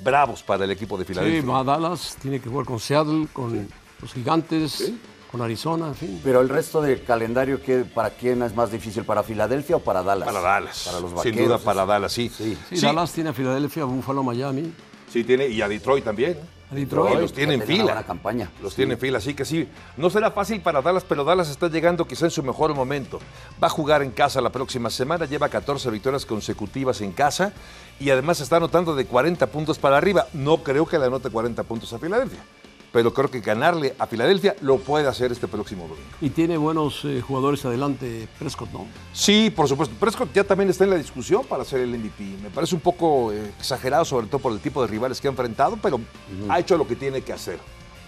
bravos 0.03 0.43
para 0.43 0.65
el 0.65 0.71
equipo 0.71 0.97
de 0.97 1.05
Filadelfia. 1.05 1.41
Sí, 1.41 1.47
va 1.47 1.60
a 1.60 1.63
Dallas, 1.63 2.17
tiene 2.21 2.39
que 2.39 2.49
jugar 2.49 2.65
con 2.65 2.79
Seattle, 2.79 3.27
con 3.31 3.67
los 4.01 4.13
gigantes, 4.13 4.91
con 5.31 5.41
Arizona, 5.41 5.88
en 5.88 5.95
fin. 5.95 6.21
Pero 6.23 6.41
el 6.41 6.49
resto 6.49 6.81
del 6.81 7.03
calendario, 7.03 7.62
¿qué, 7.62 7.86
¿para 7.86 8.12
quién 8.12 8.41
es 8.43 8.55
más 8.55 8.71
difícil? 8.71 9.03
¿Para 9.03 9.21
Filadelfia 9.23 9.75
o 9.75 9.79
para 9.79 10.01
Dallas? 10.03 10.27
Para 10.27 10.41
Dallas. 10.41 10.84
Para 10.86 10.99
los 10.99 11.10
Sin 11.10 11.17
vaqueros. 11.17 11.47
duda 11.47 11.58
para 11.60 11.86
Dallas, 11.86 12.12
sí. 12.12 12.29
Sí. 12.29 12.58
Sí, 12.69 12.79
Dallas 12.79 13.12
tiene 13.12 13.29
a 13.29 13.34
Filadelfia, 13.34 13.86
Buffalo, 13.86 14.23
Miami. 14.23 14.73
Sí, 15.12 15.23
tiene, 15.23 15.47
y 15.47 15.62
a 15.62 15.67
Detroit 15.67 16.03
también. 16.03 16.38
Detroit. 16.71 17.19
los 17.19 17.34
tiene 17.34 17.54
en 17.56 17.62
fila. 17.62 18.04
campaña. 18.04 18.49
Los 18.62 18.73
Sí. 18.73 18.82
en 18.84 18.97
fila, 18.97 19.19
así 19.19 19.34
que 19.34 19.45
sí. 19.45 19.67
No 19.97 20.10
será 20.10 20.32
fácil 20.32 20.62
para 20.62 20.82
Dallas, 20.82 21.06
pero 21.08 21.23
Dallas 21.23 21.49
está 21.49 21.67
llegando 21.69 22.06
quizá 22.08 22.25
en 22.25 22.32
su 22.32 22.41
mejor 22.43 22.73
momento. 22.73 23.19
Va 23.63 23.67
a 23.67 23.69
jugar 23.69 24.01
en 24.01 24.12
casa 24.12 24.41
la 24.41 24.49
próxima 24.51 24.89
semana, 24.89 25.25
lleva 25.25 25.47
14 25.49 25.89
victorias 25.91 26.25
consecutivas 26.25 27.01
en 27.01 27.12
casa 27.12 27.54
y 27.99 28.10
además 28.10 28.39
está 28.41 28.58
anotando 28.58 28.95
de 28.95 29.06
40 29.06 29.47
puntos 29.47 29.78
para 29.78 29.97
arriba. 29.97 30.28
No 30.34 30.58
creo 30.63 30.86
que 30.86 30.97
le 30.99 31.06
anote 31.06 31.30
40 31.30 31.63
puntos 31.63 31.93
a 31.93 31.99
Filadelfia, 31.99 32.39
pero 32.95 33.13
creo 33.13 33.29
que 33.29 33.41
ganarle 33.41 33.93
a 33.99 34.08
Filadelfia 34.08 34.55
lo 34.62 34.77
puede 34.77 35.05
hacer 35.05 35.29
este 35.29 35.49
próximo 35.49 35.81
domingo. 35.84 36.08
Y 36.21 36.29
tiene 36.29 36.55
buenos 36.55 37.03
eh, 37.03 37.19
jugadores 37.19 37.65
adelante, 37.65 38.25
Prescott, 38.39 38.71
¿no? 38.71 38.88
Sí, 39.12 39.51
por 39.53 39.67
supuesto. 39.67 39.93
Prescott 39.99 40.31
ya 40.34 40.45
también 40.45 40.69
está 40.69 40.86
en 40.86 40.91
la 40.91 40.95
discusión 40.95 41.43
para 41.45 41.65
ser 41.65 41.81
el 41.81 41.89
MVP. 41.89 42.23
Me 42.41 42.49
parece 42.49 42.73
un 42.73 42.79
poco 42.79 43.34
eh, 43.34 43.51
exagerado, 43.60 44.05
sobre 44.05 44.27
todo 44.27 44.39
por 44.39 44.53
el 44.53 44.62
tipo 44.62 44.81
de 44.81 44.88
rivales 44.88 45.19
que 45.19 45.27
ha 45.27 45.31
enfrentado, 45.31 45.77
pero 45.81 45.99
ha 46.47 46.58
hecho 46.58 46.77
lo 46.77 46.88
que 46.88 46.95
tiene 46.95 47.19
que 47.21 47.34
hacer. 47.34 47.55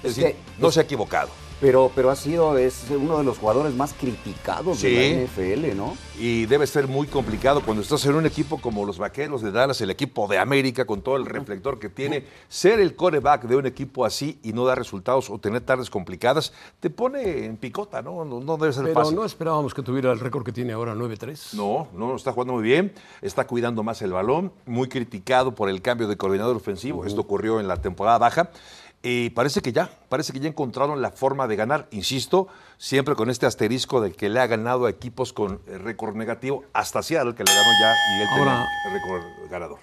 Es 0.04 0.12
Es 0.12 0.16
decir, 0.16 0.32
que- 0.36 0.62
no 0.62 0.72
se 0.72 0.80
ha 0.80 0.84
equivocado. 0.84 1.28
Pero, 1.60 1.92
pero 1.96 2.12
ha 2.12 2.16
sido 2.16 2.56
es 2.58 2.84
uno 2.92 3.18
de 3.18 3.24
los 3.24 3.40
jugadores 3.40 3.74
más 3.74 3.94
criticados 3.94 4.78
Sí. 4.78 4.92
de 4.92 5.10
la 5.16 5.22
NFL, 5.24 5.76
¿no? 5.76 5.98
Y 6.20 6.46
debe 6.46 6.68
ser 6.68 6.88
muy 6.88 7.08
complicado 7.08 7.62
cuando 7.64 7.82
estás 7.82 8.06
en 8.06 8.14
un 8.14 8.28
equipo 8.28 8.60
como 8.62 8.86
los 8.86 9.00
Vaqueros 9.00 9.42
de 9.42 9.52
Dallas, 9.52 9.82
el 9.82 9.90
equipo 9.90 10.28
de 10.28 10.38
América, 10.38 10.86
con 10.86 11.02
todo 11.02 11.16
el 11.18 11.26
reflector 11.26 11.80
que 11.80 11.90
tiene, 11.90 12.26
ser 12.48 12.80
el 12.80 12.96
coreback 12.96 13.46
de 13.46 13.56
un 13.56 13.66
equipo 13.66 14.06
así 14.06 14.40
y 14.44 14.54
no 14.54 14.66
dar 14.66 14.78
resultados 14.78 15.32
o 15.32 15.40
tener 15.40 15.62
tardes 15.62 15.90
complicadas, 15.90 16.54
te 16.80 16.92
pone 16.92 17.46
en 17.46 17.58
picota, 17.58 18.04
¿no? 18.04 18.24
No, 18.24 18.40
no 18.40 18.58
debe 18.58 18.72
ser 18.74 18.84
Pero 18.84 18.94
fácil. 18.96 19.16
no 19.16 19.26
esperábamos 19.26 19.74
que 19.74 19.82
tuviera 19.82 20.12
el 20.12 20.20
récord 20.20 20.44
que 20.44 20.52
tiene 20.52 20.74
ahora, 20.74 20.94
9-3. 20.94 21.54
No, 21.56 21.88
no, 21.94 22.16
está 22.16 22.34
jugando 22.34 22.54
muy 22.54 22.64
bien, 22.64 22.94
está 23.24 23.48
cuidando 23.48 23.82
más 23.82 24.02
el 24.04 24.12
balón, 24.12 24.52
muy 24.68 24.88
criticado 24.90 25.56
por 25.56 25.70
el 25.70 25.82
cambio 25.82 26.08
de 26.08 26.18
coordinador 26.18 26.56
ofensivo, 26.56 27.04
esto 27.06 27.22
ocurrió 27.22 27.60
en 27.60 27.68
la 27.68 27.78
temporada 27.82 28.20
baja, 28.20 28.52
y 29.10 29.30
parece 29.30 29.62
que 29.62 29.72
ya, 29.72 29.90
parece 30.10 30.34
que 30.34 30.40
ya 30.42 30.50
encontraron 30.50 31.02
la 31.02 31.12
forma 31.12 31.48
de 31.48 31.56
ganar, 31.56 31.88
insisto, 31.92 32.50
siempre 32.78 33.16
con 33.16 33.30
este 33.30 33.46
asterisco 33.46 34.02
de 34.02 34.12
que 34.12 34.28
le 34.28 34.42
ha 34.42 34.48
ganado 34.48 34.86
a 34.86 34.90
equipos 34.90 35.32
con 35.32 35.62
eh, 35.66 35.78
récord 35.78 36.14
negativo, 36.18 36.66
hasta 36.74 37.02
Seattle 37.02 37.34
que 37.34 37.46
le 37.46 37.52
ganó 37.54 37.70
ya 37.80 37.94
y 38.18 38.22
él 38.22 38.28
Ahora- 38.32 38.68
tenía 38.84 39.00
récord 39.00 39.24
ganador. 39.50 39.80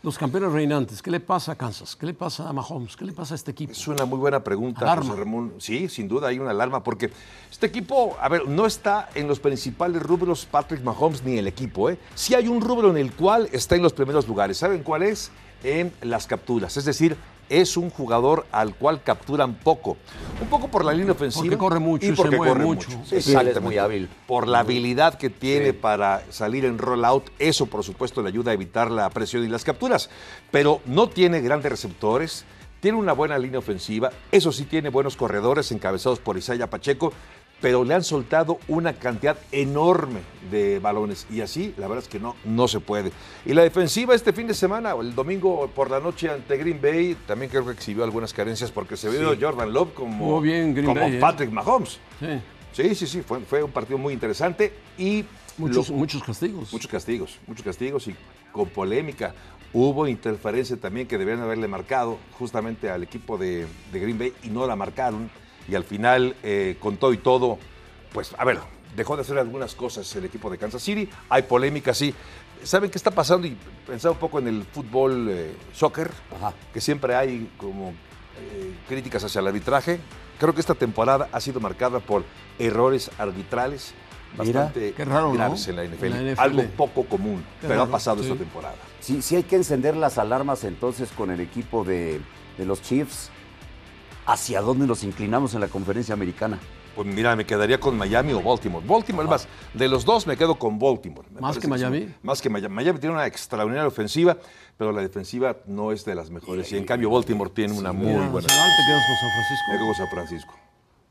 Los 0.00 0.16
campeones 0.16 0.52
reinantes, 0.52 1.02
¿qué 1.02 1.10
le 1.10 1.18
pasa 1.18 1.50
a 1.50 1.54
Kansas? 1.56 1.96
¿Qué 1.96 2.06
le 2.06 2.14
pasa 2.14 2.48
a 2.48 2.52
Mahomes? 2.52 2.96
¿Qué 2.96 3.04
le 3.04 3.12
pasa 3.12 3.34
a 3.34 3.36
este 3.36 3.50
equipo? 3.50 3.72
Es 3.72 3.88
una 3.88 4.04
muy 4.04 4.16
buena 4.20 4.44
pregunta, 4.44 4.82
Alarma. 4.82 5.06
José 5.10 5.18
Ramón. 5.18 5.54
Sí, 5.58 5.88
sin 5.88 6.06
duda 6.06 6.28
hay 6.28 6.38
una 6.38 6.52
alarma, 6.52 6.84
porque 6.84 7.10
este 7.50 7.66
equipo, 7.66 8.16
a 8.20 8.28
ver, 8.28 8.46
no 8.46 8.64
está 8.64 9.08
en 9.16 9.26
los 9.26 9.40
principales 9.40 10.00
rubros 10.00 10.46
Patrick 10.46 10.84
Mahomes 10.84 11.24
ni 11.24 11.36
el 11.38 11.48
equipo, 11.48 11.90
¿eh? 11.90 11.98
Sí 12.14 12.36
hay 12.36 12.46
un 12.46 12.60
rubro 12.60 12.90
en 12.90 12.96
el 12.96 13.12
cual 13.12 13.48
está 13.50 13.74
en 13.74 13.82
los 13.82 13.92
primeros 13.92 14.28
lugares. 14.28 14.56
¿Saben 14.58 14.84
cuál 14.84 15.02
es? 15.02 15.32
En 15.64 15.92
las 16.02 16.28
capturas. 16.28 16.76
Es 16.76 16.84
decir, 16.84 17.16
es 17.48 17.76
un 17.76 17.90
jugador 17.90 18.46
al 18.52 18.74
cual 18.74 19.02
capturan 19.02 19.54
poco. 19.54 19.96
Un 20.40 20.48
poco 20.48 20.68
por 20.68 20.84
la 20.84 20.92
línea 20.92 21.12
ofensiva. 21.12 21.42
Porque 21.44 21.58
corre 21.58 21.78
mucho 21.78 22.06
y 22.06 22.08
y 22.10 22.12
se 22.12 22.16
porque 22.16 22.36
mueve 22.36 22.52
corre 22.52 22.64
mucho. 22.64 22.90
mucho. 22.90 23.00
Sí, 23.04 23.08
sí, 23.08 23.14
él 23.14 23.18
es 23.18 23.28
Exactamente. 23.28 23.60
muy 23.60 23.78
hábil. 23.78 24.08
Por 24.26 24.48
la 24.48 24.60
habilidad 24.60 25.14
que 25.18 25.30
tiene 25.30 25.72
para 25.72 26.22
salir 26.30 26.64
en 26.64 26.78
rollout, 26.78 27.30
eso 27.38 27.66
por 27.66 27.84
supuesto 27.84 28.22
le 28.22 28.28
ayuda 28.28 28.50
a 28.50 28.54
evitar 28.54 28.90
la 28.90 29.08
presión 29.10 29.44
y 29.44 29.48
las 29.48 29.64
capturas. 29.64 30.10
Pero 30.50 30.80
no 30.86 31.08
tiene 31.08 31.40
grandes 31.40 31.70
receptores, 31.70 32.44
tiene 32.80 32.98
una 32.98 33.12
buena 33.12 33.38
línea 33.38 33.58
ofensiva, 33.58 34.10
eso 34.30 34.52
sí 34.52 34.64
tiene 34.64 34.88
buenos 34.88 35.16
corredores 35.16 35.72
encabezados 35.72 36.20
por 36.20 36.36
Isaiah 36.36 36.70
Pacheco, 36.70 37.12
pero 37.60 37.84
le 37.84 37.94
han 37.94 38.04
soltado 38.04 38.58
una 38.68 38.92
cantidad 38.92 39.36
enorme 39.50 40.20
de 40.50 40.78
balones 40.78 41.26
y 41.30 41.40
así 41.40 41.74
la 41.76 41.88
verdad 41.88 42.04
es 42.04 42.08
que 42.08 42.20
no, 42.20 42.36
no 42.44 42.68
se 42.68 42.78
puede. 42.80 43.10
Y 43.44 43.52
la 43.54 43.62
defensiva 43.62 44.14
este 44.14 44.32
fin 44.32 44.46
de 44.46 44.54
semana, 44.54 44.92
el 45.00 45.14
domingo 45.14 45.68
por 45.74 45.90
la 45.90 45.98
noche 46.00 46.30
ante 46.30 46.56
Green 46.56 46.80
Bay, 46.80 47.16
también 47.26 47.50
creo 47.50 47.64
que 47.66 47.72
exhibió 47.72 48.04
algunas 48.04 48.32
carencias 48.32 48.70
porque 48.70 48.96
se 48.96 49.08
vio 49.10 49.36
Jordan 49.40 49.72
Love 49.72 49.92
como, 49.94 50.24
Jugó 50.26 50.40
bien 50.40 50.72
Green 50.72 50.86
como 50.86 51.00
Bay, 51.00 51.16
¿eh? 51.16 51.20
Patrick 51.20 51.50
Mahomes. 51.50 51.98
Sí, 52.20 52.26
Sí, 52.70 52.94
sí, 52.94 53.06
sí, 53.08 53.22
fue, 53.22 53.40
fue 53.40 53.62
un 53.62 53.72
partido 53.72 53.98
muy 53.98 54.12
interesante 54.12 54.72
y 54.96 55.24
muchos, 55.56 55.88
lo- 55.88 55.96
muchos 55.96 56.22
castigos. 56.22 56.72
muchos 56.72 56.88
castigos, 56.90 57.38
muchos 57.48 57.64
castigos 57.64 58.06
y 58.06 58.14
con 58.52 58.68
polémica. 58.68 59.34
Hubo 59.72 60.06
interferencia 60.06 60.76
también 60.76 61.08
que 61.08 61.18
debían 61.18 61.40
haberle 61.40 61.66
marcado 61.66 62.18
justamente 62.38 62.88
al 62.88 63.02
equipo 63.02 63.36
de, 63.36 63.66
de 63.92 63.98
Green 64.00 64.16
Bay 64.18 64.32
y 64.44 64.48
no 64.48 64.64
la 64.66 64.76
marcaron. 64.76 65.28
Y 65.68 65.74
al 65.74 65.84
final, 65.84 66.34
eh, 66.42 66.76
con 66.80 66.96
todo 66.96 67.12
y 67.12 67.18
todo, 67.18 67.58
pues 68.12 68.34
a 68.38 68.44
ver, 68.44 68.58
dejó 68.96 69.16
de 69.16 69.22
hacer 69.22 69.38
algunas 69.38 69.74
cosas 69.74 70.14
el 70.16 70.24
equipo 70.24 70.50
de 70.50 70.58
Kansas 70.58 70.82
City. 70.82 71.08
Hay 71.28 71.42
polémica, 71.42 71.92
sí. 71.94 72.14
¿Saben 72.62 72.90
qué 72.90 72.98
está 72.98 73.10
pasando? 73.10 73.46
Y 73.46 73.56
pensaba 73.86 74.12
un 74.12 74.18
poco 74.18 74.38
en 74.38 74.48
el 74.48 74.64
fútbol 74.64 75.28
eh, 75.30 75.54
soccer, 75.72 76.10
Ajá. 76.36 76.52
que 76.72 76.80
siempre 76.80 77.14
hay 77.14 77.50
como 77.56 77.90
eh, 77.90 78.74
críticas 78.88 79.22
hacia 79.24 79.40
el 79.40 79.46
arbitraje. 79.46 80.00
Creo 80.40 80.54
que 80.54 80.60
esta 80.60 80.74
temporada 80.74 81.28
ha 81.32 81.40
sido 81.40 81.60
marcada 81.60 82.00
por 82.00 82.24
errores 82.58 83.10
arbitrales 83.18 83.94
Mira, 84.38 84.64
bastante 84.64 84.92
qué 84.92 85.04
raro, 85.04 85.28
¿no? 85.28 85.34
graves 85.34 85.68
en 85.68 85.76
la 85.76 85.84
NFL. 85.84 86.04
En 86.04 86.26
la 86.26 86.32
NFL. 86.32 86.40
Algo 86.40 86.62
poco 86.76 87.04
común, 87.04 87.44
Qué 87.60 87.68
pero 87.68 87.82
ha 87.82 87.86
pasado 87.86 88.22
sí. 88.22 88.28
esta 88.30 88.38
temporada. 88.38 88.74
Sí, 89.00 89.22
sí 89.22 89.36
hay 89.36 89.42
que 89.44 89.56
encender 89.56 89.96
las 89.96 90.18
alarmas 90.18 90.64
entonces 90.64 91.10
con 91.16 91.30
el 91.30 91.40
equipo 91.40 91.84
de, 91.84 92.20
de 92.56 92.64
los 92.64 92.82
Chiefs. 92.82 93.30
¿Hacia 94.28 94.60
dónde 94.60 94.86
nos 94.86 95.04
inclinamos 95.04 95.54
en 95.54 95.60
la 95.60 95.68
conferencia 95.68 96.12
americana? 96.12 96.58
Pues 96.94 97.06
mira, 97.06 97.34
me 97.34 97.46
quedaría 97.46 97.80
con 97.80 97.96
Miami 97.96 98.34
o 98.34 98.42
Baltimore. 98.42 98.86
Baltimore, 98.86 99.24
es 99.24 99.30
más, 99.30 99.48
de 99.72 99.88
los 99.88 100.04
dos 100.04 100.26
me 100.26 100.36
quedo 100.36 100.58
con 100.58 100.78
Baltimore. 100.78 101.26
Me 101.32 101.40
¿Más 101.40 101.56
que. 101.56 101.66
Miami? 101.66 102.14
Más 102.22 102.42
que 102.42 102.50
Miami. 102.50 102.74
Miami 102.74 102.98
tiene 102.98 103.14
una 103.14 103.24
extraordinaria 103.24 103.88
ofensiva, 103.88 104.36
pero 104.76 104.92
la 104.92 105.00
defensiva 105.00 105.56
no 105.64 105.92
es 105.92 106.04
de 106.04 106.14
las 106.14 106.28
mejores. 106.28 106.70
Y 106.72 106.76
en 106.76 106.84
cambio 106.84 107.08
Baltimore 107.08 107.48
tiene 107.48 107.72
una 107.72 107.92
muy 107.94 108.08
Mira, 108.08 108.28
buena. 108.28 108.46
Nacional, 108.48 108.70
te 108.76 108.82
quedas 108.86 109.02
con 109.06 109.16
San 109.16 109.30
Francisco. 109.30 109.64
Me 109.70 109.78
quedo 109.78 109.86
con 109.86 109.94
San 109.94 110.08
Francisco. 110.10 110.54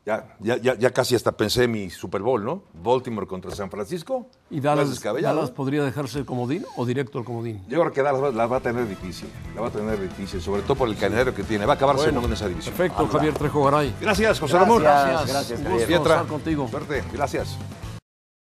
Ya, 0.08 0.24
ya, 0.40 0.56
ya, 0.56 0.74
ya 0.74 0.90
casi 0.90 1.14
hasta 1.14 1.32
pensé 1.32 1.64
en 1.64 1.70
mi 1.72 1.90
Super 1.90 2.22
Bowl, 2.22 2.42
¿no? 2.42 2.62
Baltimore 2.82 3.26
contra 3.26 3.50
San 3.50 3.70
Francisco. 3.70 4.26
¿Y 4.48 4.58
Dallas. 4.58 5.02
Dallas 5.02 5.50
podría 5.50 5.84
dejarse 5.84 6.20
el 6.20 6.24
comodín 6.24 6.64
o 6.76 6.86
directo 6.86 7.18
al 7.18 7.26
comodín? 7.26 7.62
Yo 7.68 7.78
creo 7.78 7.92
que 7.92 8.02
Dallas 8.02 8.34
la 8.34 8.46
va 8.46 8.56
a 8.56 8.60
tener 8.60 8.88
difícil. 8.88 9.28
La 9.54 9.60
va 9.60 9.68
a 9.68 9.70
tener 9.70 10.00
difícil, 10.00 10.40
sobre 10.40 10.62
todo 10.62 10.76
por 10.76 10.88
el 10.88 10.96
calendario 10.96 11.34
que 11.34 11.42
tiene. 11.42 11.66
Va 11.66 11.74
a 11.74 11.76
acabar 11.76 11.96
Bueno, 11.96 12.08
segundo 12.10 12.28
en 12.28 12.32
esa 12.32 12.48
división. 12.48 12.74
Perfecto, 12.74 13.06
Javier 13.06 13.34
Trejo 13.34 13.64
Garay. 13.64 13.94
Gracias, 14.00 14.40
José 14.40 14.58
Ramón. 14.58 14.80
Gracias, 14.80 15.28
gracias, 15.28 15.60
Un 15.60 15.72
gusto 15.72 15.92
estar 15.94 16.26
contigo. 16.26 16.68
Suerte. 16.68 17.04
Gracias. 17.12 17.58